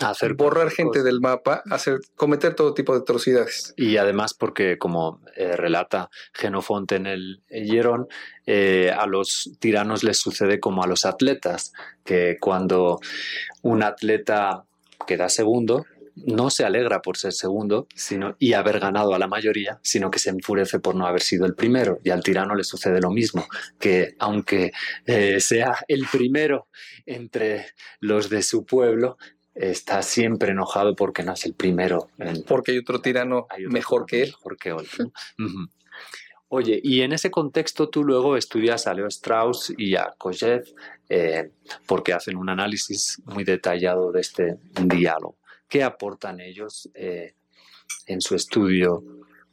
[0.00, 3.74] hacer borrar gente del mapa, hacer cometer todo tipo de atrocidades.
[3.76, 8.08] Y además porque, como eh, relata Genofonte en el Hierón,
[8.46, 11.72] eh, a los tiranos les sucede como a los atletas,
[12.04, 13.00] que cuando
[13.62, 14.64] un atleta
[15.06, 15.84] queda segundo,
[16.16, 20.18] no se alegra por ser segundo sino, y haber ganado a la mayoría, sino que
[20.18, 21.98] se enfurece por no haber sido el primero.
[22.04, 23.46] Y al tirano le sucede lo mismo,
[23.78, 24.72] que aunque
[25.06, 26.68] eh, sea el primero
[27.06, 27.66] entre
[28.00, 29.16] los de su pueblo,
[29.54, 32.08] está siempre enojado porque no es el primero.
[32.46, 34.28] porque hay otro tirano mejor que él.
[34.28, 35.12] Mejor que otro.
[36.52, 40.64] Oye, y en ese contexto tú luego estudias a Leo Strauss y a Kojev
[41.08, 41.52] eh,
[41.86, 45.38] porque hacen un análisis muy detallado de este diálogo.
[45.68, 47.34] ¿Qué aportan ellos eh,
[48.06, 49.04] en su estudio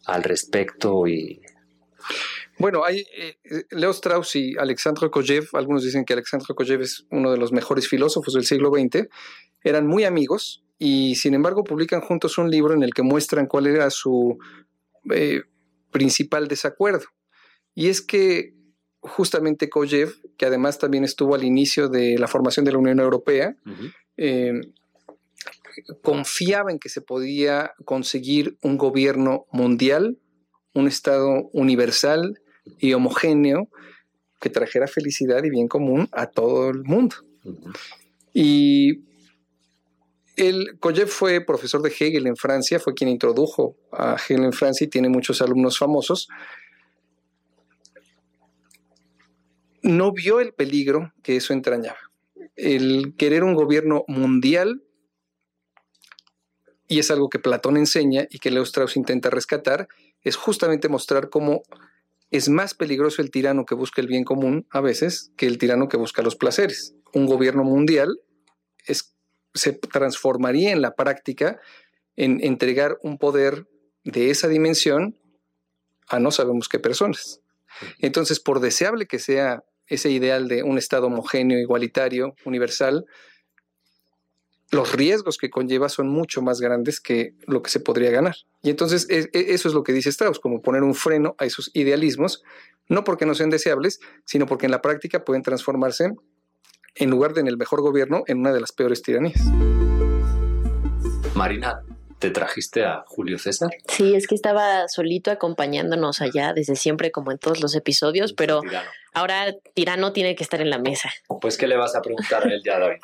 [0.06, 1.08] al respecto?
[1.08, 1.40] Y...
[2.60, 3.38] Bueno, hay eh,
[3.72, 7.88] Leo Strauss y Alexandre Kojev, algunos dicen que Alexandre Kojev es uno de los mejores
[7.88, 9.08] filósofos del siglo XX,
[9.64, 13.68] eran muy amigos y sin embargo publican juntos un libro en el que muestran cuál
[13.68, 14.38] era su
[15.12, 15.42] eh,
[15.92, 17.06] principal desacuerdo.
[17.76, 18.54] Y es que
[19.00, 23.56] justamente Kojev, que además también estuvo al inicio de la formación de la Unión Europea,
[24.18, 24.54] eh,
[26.02, 30.18] confiaba en que se podía conseguir un gobierno mundial,
[30.78, 32.40] un Estado universal
[32.80, 33.70] y homogéneo
[34.40, 37.16] que trajera felicidad y bien común a todo el mundo.
[38.34, 39.02] Y
[40.36, 44.86] el Koyev fue profesor de Hegel en Francia, fue quien introdujo a Hegel en Francia
[44.86, 46.28] y tiene muchos alumnos famosos.
[49.82, 51.98] No vio el peligro que eso entrañaba.
[52.56, 54.84] El querer un gobierno mundial,
[56.88, 59.88] y es algo que Platón enseña y que Leo Strauss intenta rescatar,
[60.28, 61.64] es justamente mostrar cómo
[62.32, 65.88] es más peligroso el tirano que busca el bien común a veces que el tirano
[65.88, 66.96] que busca los placeres.
[67.14, 68.20] Un gobierno mundial
[68.86, 69.16] es
[69.54, 71.60] se transformaría en la práctica
[72.16, 73.68] en entregar un poder
[74.04, 75.18] de esa dimensión
[76.10, 77.42] a no sabemos qué personas.
[78.00, 83.06] Entonces, por deseable que sea ese ideal de un Estado homogéneo, igualitario, universal,
[84.72, 88.36] los riesgos que conlleva son mucho más grandes que lo que se podría ganar.
[88.62, 91.46] Y entonces e, e, eso es lo que dice Strauss, como poner un freno a
[91.46, 92.44] esos idealismos,
[92.88, 96.12] no porque no sean deseables, sino porque en la práctica pueden transformarse
[96.96, 99.42] en lugar de en el mejor gobierno, en una de las peores tiranías.
[101.36, 101.82] Marina,
[102.20, 103.70] ¿te trajiste a Julio César?
[103.88, 108.62] Sí, es que estaba solito acompañándonos allá desde siempre, como en todos los episodios, pero
[109.14, 111.12] ahora Tirano tiene que estar en la mesa.
[111.40, 112.98] Pues, ¿qué le vas a preguntar a él ya, David?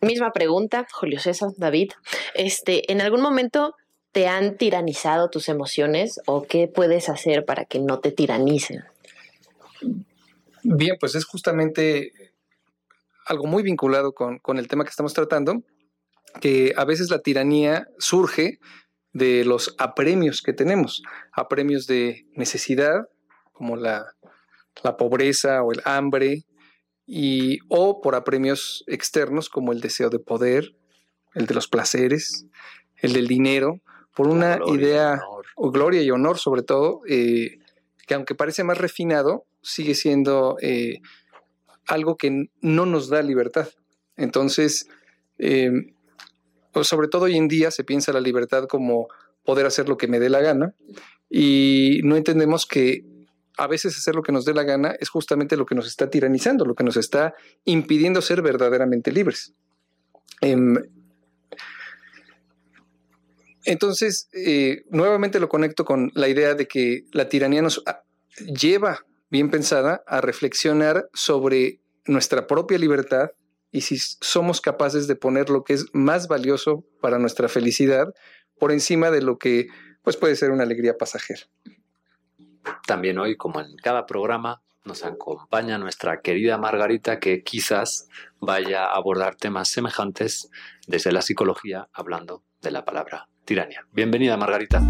[0.00, 1.92] Misma pregunta, Julio César, David.
[2.34, 3.74] Este, ¿en algún momento
[4.12, 8.84] te han tiranizado tus emociones o qué puedes hacer para que no te tiranicen?
[10.62, 12.12] Bien, pues es justamente
[13.26, 15.62] algo muy vinculado con, el tema que estamos tratando,
[16.40, 18.58] que a veces la tiranía surge
[19.12, 23.08] de los apremios que tenemos, apremios de necesidad,
[23.52, 24.14] como la,
[24.96, 26.44] pobreza o el hambre,
[27.10, 30.76] y, o por apremios externos como el deseo de poder,
[31.34, 32.46] el de los placeres,
[32.96, 33.80] el del dinero,
[34.14, 35.18] por una idea,
[35.56, 37.60] o gloria y honor sobre todo, eh,
[38.06, 41.00] que aunque parece más refinado, sigue siendo eh,
[41.86, 43.68] algo que no nos da libertad.
[44.16, 44.86] Entonces,
[45.38, 45.94] em,
[46.82, 49.08] sobre todo hoy en día se piensa la libertad como
[49.44, 50.74] poder hacer lo que me dé la gana
[51.30, 53.04] y no entendemos que
[53.58, 56.08] a veces hacer lo que nos dé la gana es justamente lo que nos está
[56.08, 59.52] tiranizando, lo que nos está impidiendo ser verdaderamente libres.
[60.40, 60.76] Em,
[63.64, 68.02] entonces, eh, nuevamente lo conecto con la idea de que la tiranía nos ah,
[68.38, 73.30] lleva bien pensada a reflexionar sobre nuestra propia libertad
[73.70, 78.14] y si somos capaces de poner lo que es más valioso para nuestra felicidad
[78.58, 79.66] por encima de lo que
[80.02, 81.42] pues puede ser una alegría pasajera.
[82.86, 88.08] También hoy, como en cada programa, nos acompaña nuestra querida Margarita que quizás
[88.40, 90.50] vaya a abordar temas semejantes
[90.86, 93.86] desde la psicología hablando de la palabra tiranía.
[93.92, 94.82] Bienvenida Margarita.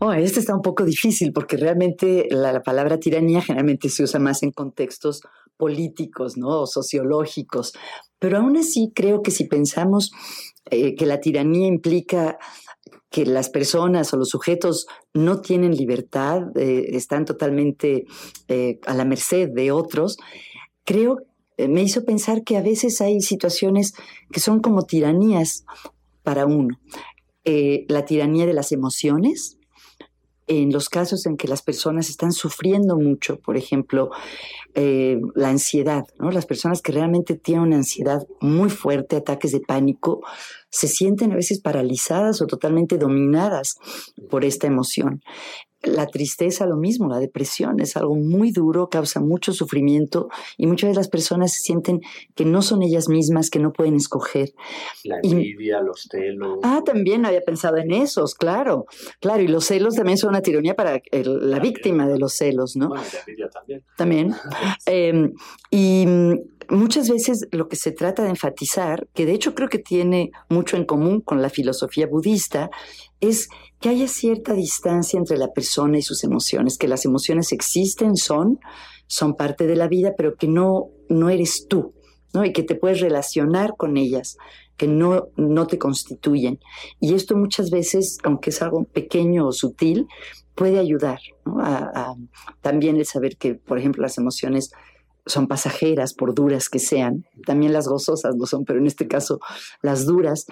[0.00, 4.42] Oh, este está un poco difícil porque realmente la, palabra tiranía generalmente se usa más
[4.42, 5.22] en contextos
[5.56, 6.62] políticos, ¿no?
[6.62, 7.72] O sociológicos.
[8.20, 10.12] Pero aún así creo que si pensamos
[10.70, 12.38] eh, que la tiranía implica
[13.10, 18.04] que las personas o los sujetos no tienen libertad, eh, están totalmente
[18.48, 20.18] eh, a la merced de otros,
[20.84, 21.18] creo
[21.56, 23.92] me hizo pensar que a veces hay situaciones
[24.30, 25.64] que son como tiranías
[26.22, 26.78] para uno.
[27.44, 29.57] la tiranía de las emociones,
[30.48, 34.10] en los casos en que las personas están sufriendo mucho, por ejemplo,
[34.74, 36.04] eh, la ansiedad.
[36.18, 40.20] Las personas que realmente tienen una ansiedad muy fuerte, ataques de pánico,
[40.70, 43.76] se sienten a veces paralizadas o totalmente dominadas
[44.30, 45.22] por esta emoción.
[45.82, 50.88] La tristeza, lo mismo, la depresión es algo muy duro, causa mucho sufrimiento y muchas
[50.88, 52.00] veces las personas se sienten
[52.34, 54.50] que no son ellas mismas, que no pueden escoger.
[55.04, 56.58] La envidia, los celos.
[56.64, 58.86] Ah, también había pensado en esos, claro,
[59.20, 62.88] claro, y los celos también son una tiranía para la víctima de los celos, ¿no?
[62.88, 63.84] Bueno, la envidia también.
[63.96, 64.34] También.
[64.86, 65.32] Em,
[65.70, 66.06] y
[66.70, 70.76] muchas veces lo que se trata de enfatizar, que de hecho creo que tiene mucho
[70.76, 72.70] en común con la filosofía budista,
[73.20, 73.48] es
[73.80, 78.58] que haya cierta distancia entre la persona y sus emociones, que las emociones existen, son,
[79.06, 81.94] son parte de la vida, pero que no, no eres tú,
[82.34, 82.44] ¿no?
[82.44, 84.36] Y que te puedes relacionar con ellas,
[84.76, 86.58] que no, no te constituyen.
[87.00, 90.06] Y esto muchas veces, aunque es algo pequeño o sutil,
[90.54, 92.14] puede ayudar a,
[92.60, 94.72] también el saber que, por ejemplo, las emociones
[95.24, 99.38] son pasajeras, por duras que sean, también las gozosas lo son, pero en este caso
[99.82, 100.46] las duras,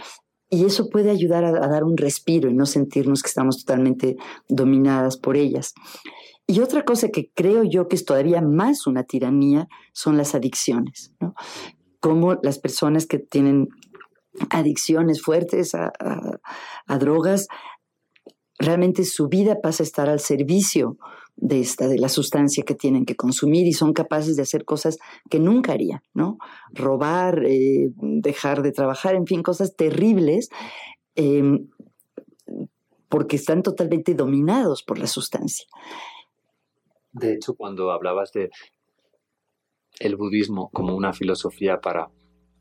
[0.49, 4.17] y eso puede ayudar a, dar un respiro y no sentirnos que estamos totalmente
[4.49, 5.75] dominadas por ellas.
[6.47, 11.13] Y otra cosa que creo yo que es todavía más una tiranía son las adicciones,
[11.21, 11.35] ¿no?
[11.99, 13.69] Como las personas que tienen
[14.51, 15.91] adicciones fuertes a,
[16.87, 17.49] a drogas,
[18.59, 20.99] realmente su vida pasa a estar al servicio
[21.37, 24.99] de esta, de la sustancia que tienen que consumir y son capaces de hacer cosas
[25.31, 26.39] que nunca harían, ¿no?
[26.73, 30.49] Robar, eh, dejar de trabajar, en fin, cosas terribles,
[31.15, 31.69] em,
[33.09, 35.67] porque están totalmente dominados por la sustancia.
[37.13, 38.51] De hecho, cuando hablabas de
[39.99, 42.11] el budismo como una filosofía para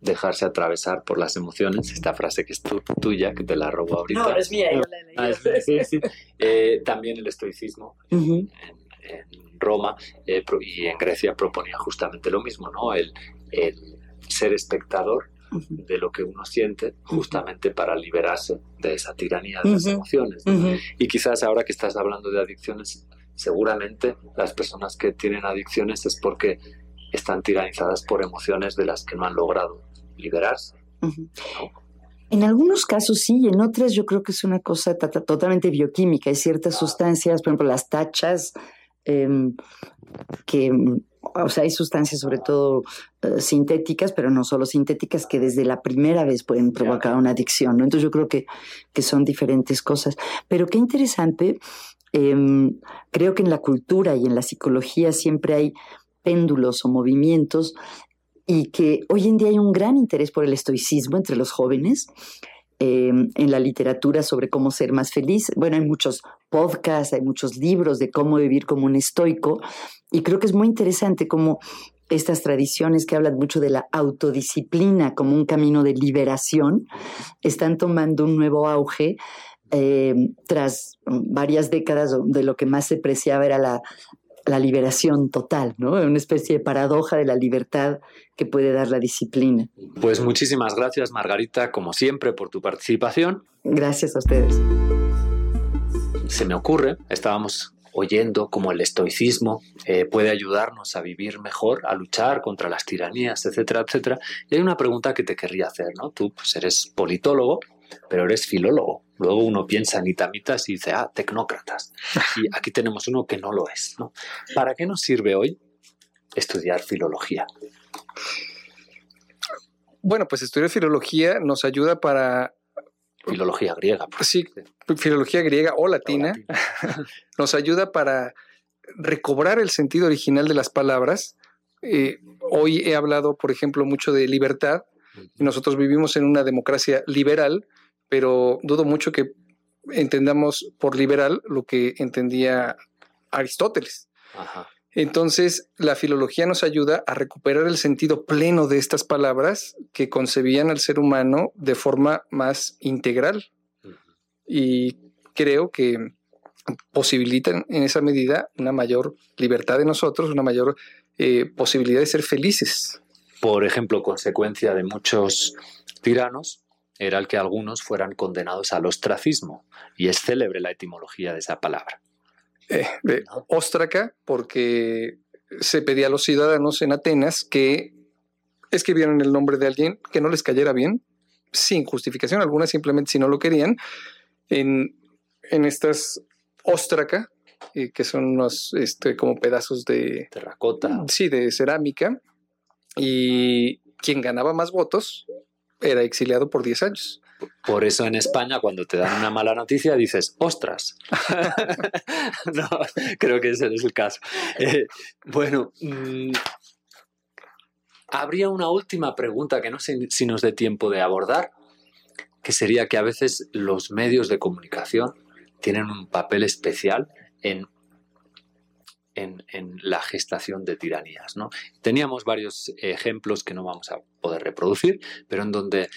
[0.06, 2.62] dejarse atravesar por las emociones, esta frase que es
[3.02, 4.22] tuya, que te la robo ahorita.
[4.22, 6.00] No, es mía, yo la he ah, sí, sí.
[6.40, 8.50] Eh, también el estoicismo en,
[9.58, 9.96] Roma
[10.26, 12.94] eh, y en Grecia proponía justamente lo mismo, ¿no?
[12.94, 13.14] El,
[14.28, 15.30] ser espectador
[15.70, 20.44] de lo que uno siente justamente para liberarse de esa tiranía de las emociones.
[20.98, 26.20] Y quizás ahora que estás hablando de adicciones, seguramente las personas que tienen adicciones es
[26.20, 26.60] porque
[27.14, 29.84] están tiranizadas por emociones de las que no han logrado
[30.18, 30.76] liberarse.
[32.32, 36.30] En algunos casos sí, y en otras yo creo que es una cosa totalmente bioquímica.
[36.30, 38.54] Hay ciertas sustancias, por ejemplo, las tachas,
[39.04, 39.56] em,
[40.46, 40.72] que,
[41.22, 42.82] o sea, hay sustancias sobre todo
[43.22, 47.78] eh, sintéticas, pero no solo sintéticas, que desde la primera vez pueden provocar una adicción.
[47.78, 47.84] ¿no?
[47.84, 48.46] Entonces yo creo que,
[48.92, 50.16] que son diferentes cosas.
[50.48, 51.60] Pero qué interesante,
[52.12, 52.80] em,
[53.12, 55.74] creo que en la cultura y en la psicología siempre hay
[56.24, 57.76] péndulos o movimientos
[58.46, 62.08] y que hoy en día hay un gran interés por el estoicismo entre los jóvenes.
[62.78, 65.50] Em, en la literatura sobre cómo ser más feliz.
[65.56, 69.62] Bueno, hay muchos podcasts, hay muchos libros de cómo vivir como un estoico
[70.12, 71.60] y creo que es muy interesante cómo
[72.10, 76.86] estas tradiciones que hablan mucho de la autodisciplina como un camino de liberación
[77.42, 79.16] están tomando un nuevo auge
[79.72, 83.82] em, tras varias décadas de lo que más se preciaba era la
[84.46, 85.94] la liberación total, ¿no?
[85.94, 88.00] Una especie de paradoja de la libertad
[88.36, 89.68] que puede dar la disciplina.
[90.00, 93.44] Pues muchísimas gracias, Margarita, como siempre, por tu participación.
[93.64, 94.62] Gracias a ustedes.
[96.28, 101.96] Se me ocurre, estábamos oyendo cómo el estoicismo eh, puede ayudarnos a vivir mejor, a
[101.96, 104.20] luchar contra las tiranías, etcétera, etcétera.
[104.50, 106.12] Y hay una pregunta que te querría hacer, ¿no?
[106.12, 107.62] Tú pues, eres politólogo,
[108.10, 109.05] pero eres filólogo.
[109.18, 111.94] Luego uno piensa en itamitas y dice, ah, tecnócratas.
[112.38, 113.96] Y aquí tenemos uno que no lo es.
[113.98, 114.12] ¿no?
[114.54, 115.60] ¿Para qué nos sirve hoy
[116.36, 117.48] estudiar filología?
[120.02, 122.54] Bueno, pues estudiar filología nos ayuda para...
[123.26, 124.08] Filología griega.
[124.22, 124.46] Sí,
[124.98, 126.34] filología griega o latina.
[127.40, 128.36] nos ayuda para
[128.98, 131.36] recobrar el sentido original de las palabras.
[131.82, 134.84] Eh, hoy he hablado, por ejemplo, mucho de libertad.
[135.38, 137.66] Nosotros vivimos en una democracia liberal
[138.10, 139.32] pero dudo mucho que
[139.92, 142.76] entendamos por liberal lo que entendía
[143.32, 144.10] Aristóteles.
[144.92, 150.70] Entonces, la filología nos ayuda a recuperar el sentido pleno de estas palabras que concebían
[150.70, 153.46] al ser humano de forma más integral.
[154.48, 154.98] Y
[155.34, 156.14] creo que
[156.92, 160.76] posibilitan en esa medida una mayor libertad de nosotros, una mayor
[161.18, 163.02] eh, posibilidad de ser felices.
[163.42, 165.56] Por ejemplo, consecuencia de muchos
[166.02, 166.65] tiranos
[167.00, 169.66] era el que algunos fueran condenados al ostracismo,
[169.98, 172.02] y es célebre la etimología de esa palabra.
[172.70, 175.20] Eh, de óstraca, porque
[175.60, 177.94] se pedía a los ciudadanos en Atenas que
[178.72, 181.04] escribieran el nombre de alguien que no les cayera bien,
[181.52, 183.78] sin justificación alguna, simplemente si no lo querían,
[184.50, 184.96] en,
[185.52, 186.22] en estas
[186.64, 187.30] óstraca,
[187.74, 191.04] eh, que son unos este, como pedazos de terracota.
[191.08, 192.22] Sí, de cerámica.
[192.98, 195.26] Y quien ganaba más votos
[195.82, 197.22] era exiliado por 10 años.
[197.66, 200.98] Por eso en España cuando te dan una mala noticia dices, ostras.
[202.54, 202.70] no,
[203.20, 204.20] creo que ese es el caso.
[204.58, 204.86] Eh,
[205.26, 206.32] bueno, mm,
[208.08, 211.52] habría una última pregunta que no sé si nos dé tiempo de abordar,
[212.42, 215.14] que sería que a veces los medios de comunicación
[215.62, 217.10] tienen un papel especial
[217.42, 217.68] en,
[219.16, 219.44] en,
[219.82, 221.36] la gestación de tiranías.
[221.38, 221.50] ¿no?
[221.82, 225.90] Teníamos varios ejemplos que no vamos a poder reproducir, pero en donde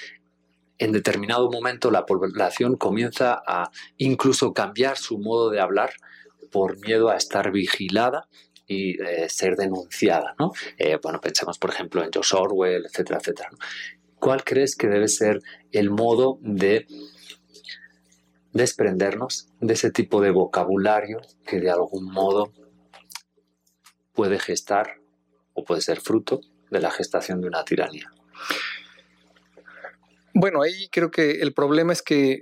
[0.79, 5.91] en determinado momento la población comienza a incluso cambiar su modo de hablar
[6.51, 8.29] por miedo a estar vigilada
[8.67, 10.35] y eh, ser denunciada.
[10.39, 10.53] ¿no?
[10.79, 13.51] Eh, bueno, pensemos por ejemplo en George Orwell, etcétera, etcétera.
[14.21, 15.41] ¿Cuál crees que debe ser
[15.73, 16.87] el modo de
[18.53, 22.53] desprendernos de ese tipo de vocabulario que de algún modo
[24.19, 24.97] puede gestar
[25.55, 26.41] o puede ser fruto
[26.73, 28.13] de la gestación de una tiranía?
[30.35, 32.41] Bueno, ahí creo que el problema es que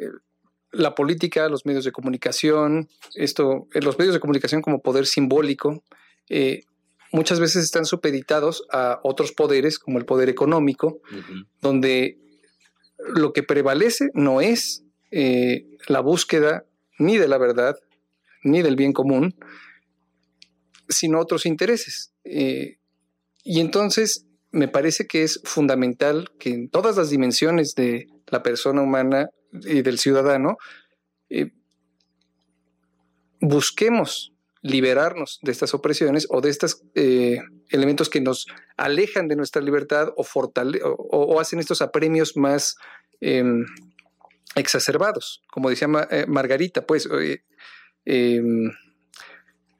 [0.73, 5.83] la política, los medios de comunicación, esto, eh, los medios de comunicación como poder simbólico,
[6.31, 6.63] eh,
[7.13, 11.03] muchas veces están supeditados a otros poderes, como el poder económico,
[11.61, 12.17] donde
[13.15, 16.65] lo que prevalece no es eh, la búsqueda
[16.99, 17.77] ni de la verdad,
[18.43, 19.35] ni del bien común,
[20.89, 22.13] sino otros intereses.
[22.25, 22.79] Eh,
[23.43, 28.83] y entonces me parece que es fundamental que en todas las dimensiones de la persona
[28.83, 30.57] humana y del ciudadano
[33.41, 34.33] busquemos
[34.63, 37.39] liberarnos de estas opresiones o de estos eh,
[37.71, 42.77] elementos que nos alejan de nuestra libertad o, hacen estos apremios más
[43.21, 43.65] em,
[44.57, 45.43] exacerbados.
[45.51, 47.09] Como decía eh, Margarita, pues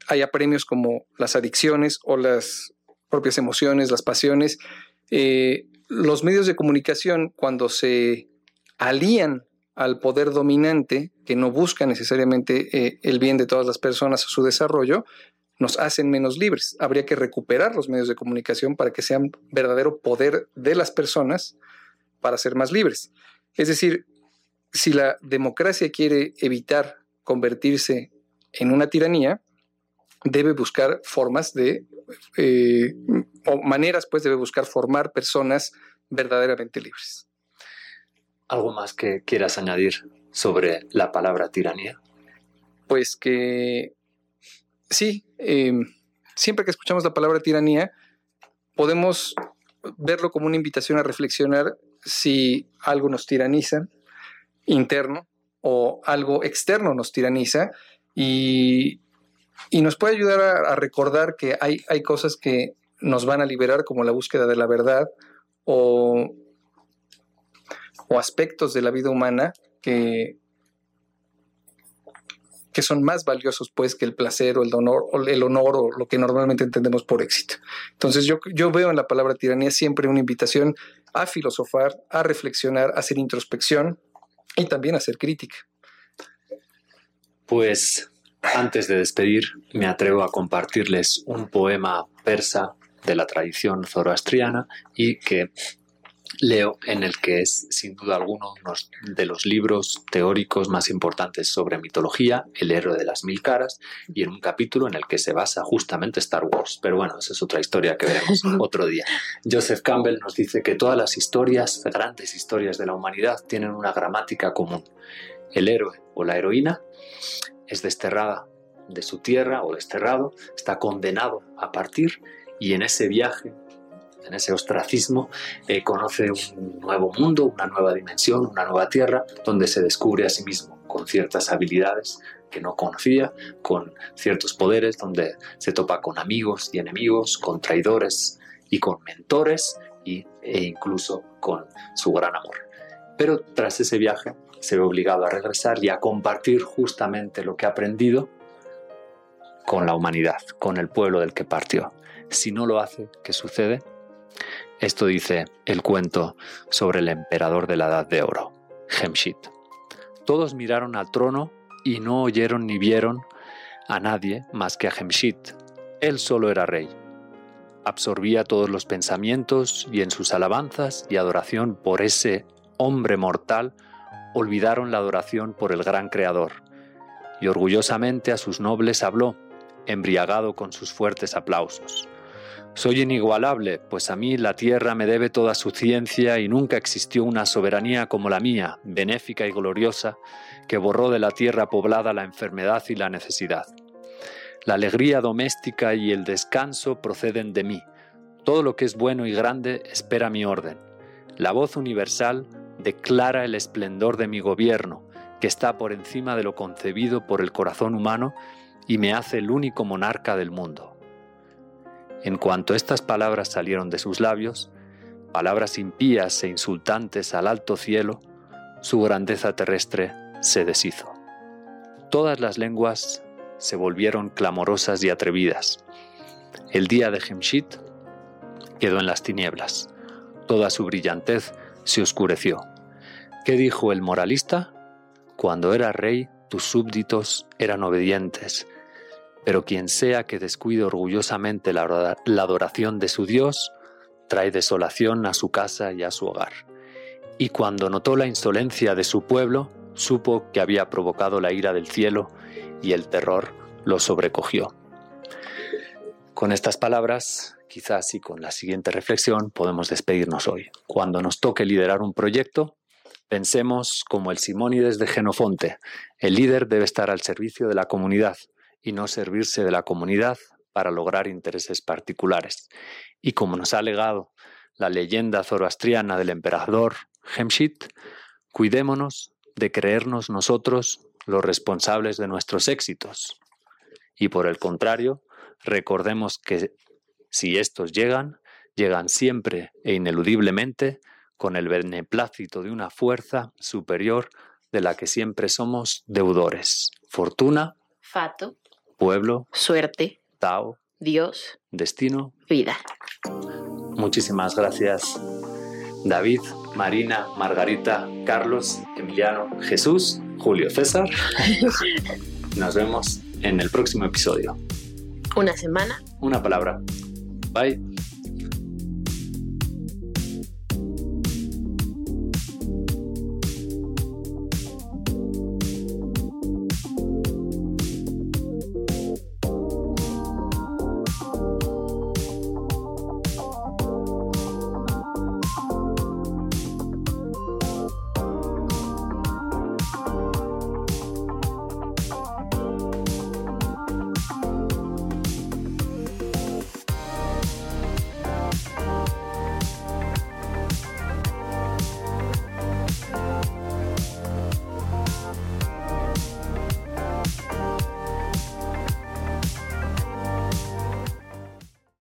[0.09, 2.73] em, hay apremios como las adicciones o las
[3.09, 4.59] propias emociones, las pasiones.
[5.11, 8.29] Eh, los medios de comunicación, cuando se
[8.79, 9.45] alían
[9.75, 14.29] al poder dominante, que no busca necesariamente eh, el bien de todas las personas o
[14.29, 15.05] su desarrollo,
[15.59, 16.77] nos hacen menos libres.
[16.81, 21.57] Habría que recuperar los medios de comunicación para que sean verdadero poder de las personas
[22.21, 23.13] para ser más libres.
[23.55, 24.07] Es decir,
[24.73, 28.11] si la democracia quiere evitar convertirse
[28.53, 29.41] en una tiranía,
[30.31, 31.87] debe buscar formas de,
[32.37, 32.95] eh,
[33.47, 35.73] o maneras, pues debe buscar formar personas
[36.11, 37.29] verdaderamente libres.
[38.49, 42.01] ¿Algo más que quieras añadir sobre la palabra tiranía?
[42.87, 43.95] Pues que
[44.91, 45.87] sí, em,
[46.35, 47.93] siempre que escuchamos la palabra tiranía,
[48.75, 49.35] podemos
[49.97, 53.89] verlo como una invitación a reflexionar si algo nos tiraniza
[54.67, 55.27] interno
[55.61, 57.71] o algo externo nos tiraniza
[58.15, 59.01] y,
[59.73, 63.85] nos puede ayudar a, a, recordar que hay, hay cosas que nos van a liberar
[63.85, 65.09] como la búsqueda de la verdad
[65.65, 66.33] o
[68.09, 69.53] o aspectos de la vida humana
[69.83, 70.39] que,
[72.73, 75.91] que son más valiosos pues que el placer o el honor o el honor o
[75.97, 77.57] lo que normalmente entendemos por éxito.
[77.93, 80.75] Entonces yo, yo veo en la palabra tiranía siempre una invitación
[81.13, 83.99] a filosofar, a reflexionar, a hacer introspección
[84.57, 85.57] y también a hacer crítica.
[87.47, 88.11] Pues
[88.55, 92.75] antes de despedir, me atrevo a compartirles un poema persa
[93.05, 95.51] de la tradición zoroastriana y que
[96.41, 98.73] leo en el que es sin duda alguno uno
[99.15, 103.79] de los libros teóricos más importantes sobre mitología, El héroe de las mil caras,
[104.13, 106.79] y en un capítulo en el que se basa justamente Star Wars.
[106.83, 109.05] Pero bueno, esa es otra historia que veremos otro día.
[109.51, 113.93] Joseph Campbell nos dice que todas las historias, grandes historias de la humanidad, tienen una
[113.93, 114.85] gramática común.
[115.53, 116.81] El héroe o la heroína
[117.69, 118.47] es desterrada
[118.89, 122.23] de su tierra o desterrado, está condenado a partir
[122.61, 123.53] y en ese viaje
[124.27, 125.31] en ese ostracismo,
[125.69, 130.29] eh, conoce un nuevo mundo, una nueva dimensión, una nueva tierra, donde se descubre a
[130.29, 136.19] sí mismo con ciertas habilidades que no conocía, con ciertos poderes, donde se topa con
[136.19, 138.39] amigos y enemigos, con traidores
[138.71, 142.57] y con mentores y, e incluso con su gran amor.
[143.19, 147.67] Pero tras ese viaje se ve obligado a regresar y a compartir justamente lo que
[147.67, 148.29] ha aprendido
[149.67, 151.93] con la humanidad, con el pueblo del que partió.
[152.31, 153.83] Si no lo hace, ¿qué sucede?
[154.81, 156.37] Esto dice el cuento
[156.71, 158.53] sobre el emperador de la Edad de Oro,
[159.01, 159.37] Hemshit.
[160.25, 161.51] Todos miraron al trono
[161.85, 163.23] y no oyeron ni vieron
[163.89, 165.53] a nadie más que a Hemshit.
[166.01, 166.89] Él solo era rey.
[167.85, 172.45] Absorbía todos los pensamientos y en sus alabanzas y adoración por ese
[172.77, 173.75] hombre mortal
[174.39, 176.53] olvidaron la adoración por el gran Creador.
[177.41, 179.35] Y orgullosamente a sus nobles habló,
[179.87, 182.07] embriagado con sus fuertes aplausos.
[182.75, 187.25] Soy inigualable, pues a mí la tierra me debe toda su ciencia y nunca existió
[187.25, 190.19] una soberanía como la mía, benéfica y gloriosa,
[190.69, 193.65] que borró de la tierra poblada la enfermedad y la necesidad.
[194.67, 197.83] La alegría doméstica y el descanso proceden de mí.
[198.45, 200.77] Todo lo que es bueno y grande espera mi orden.
[201.39, 202.47] La voz universal
[202.87, 205.03] declara el esplendor de mi gobierno,
[205.41, 208.33] que está por encima de lo concebido por el corazón humano
[208.87, 210.97] y me hace el único monarca del mundo.
[212.23, 214.71] En cuanto estas palabras salieron de sus labios,
[215.33, 218.21] palabras impías e insultantes al alto cielo,
[218.83, 221.13] su grandeza terrestre se deshizo.
[222.09, 223.25] Todas las lenguas
[223.59, 225.85] se volvieron clamorosas y atrevidas.
[226.71, 227.67] El día de Hemshit
[228.79, 229.89] quedó en las tinieblas.
[230.47, 232.61] Toda su brillantez se oscureció.
[233.47, 234.75] ¿Qué dijo el moralista?
[235.37, 238.67] Cuando era rey, tus súbditos eran obedientes
[239.47, 241.83] pero quien sea que descuide orgullosamente la
[242.43, 243.71] adoración de su Dios,
[244.27, 246.53] trae desolación a su casa y a su hogar.
[247.39, 251.87] Y cuando notó la insolencia de su pueblo, supo que había provocado la ira del
[251.87, 252.29] cielo
[252.83, 254.75] y el terror lo sobrecogió.
[256.35, 260.71] Con estas palabras, quizás y con la siguiente reflexión, podemos despedirnos hoy.
[260.89, 262.75] Cuando nos toque liderar un proyecto,
[263.29, 265.79] pensemos como el Simónides de Genofonte.
[266.19, 268.37] El líder debe estar al servicio de la comunidad,
[268.87, 270.39] y no servirse de la comunidad
[270.73, 272.69] para lograr intereses particulares.
[273.21, 274.31] Y como nos ha legado
[274.77, 276.95] la leyenda zoroastriana del emperador
[277.37, 277.87] Hemshit,
[278.53, 283.41] cuidémonos de creernos nosotros los responsables de nuestros éxitos.
[284.17, 285.25] Y por el contrario,
[285.65, 286.71] recordemos que
[287.29, 288.39] si estos llegan,
[288.77, 291.01] llegan siempre e ineludiblemente
[291.37, 294.29] con el beneplácito de una fuerza superior
[294.73, 296.91] de la que siempre somos deudores.
[297.09, 298.57] Fortuna, fato,
[298.99, 302.77] pueblo, suerte, Tao, Dios, destino, vida.
[303.97, 305.21] Muchísimas gracias,
[306.05, 306.41] David,
[306.75, 311.09] Marina, Margarita, Carlos, Emiliano, Jesús, Julio César.
[312.57, 314.57] Nos vemos en el próximo episodio.
[315.37, 316.03] Una semana.
[316.21, 316.81] Una palabra.
[317.53, 317.81] Bye.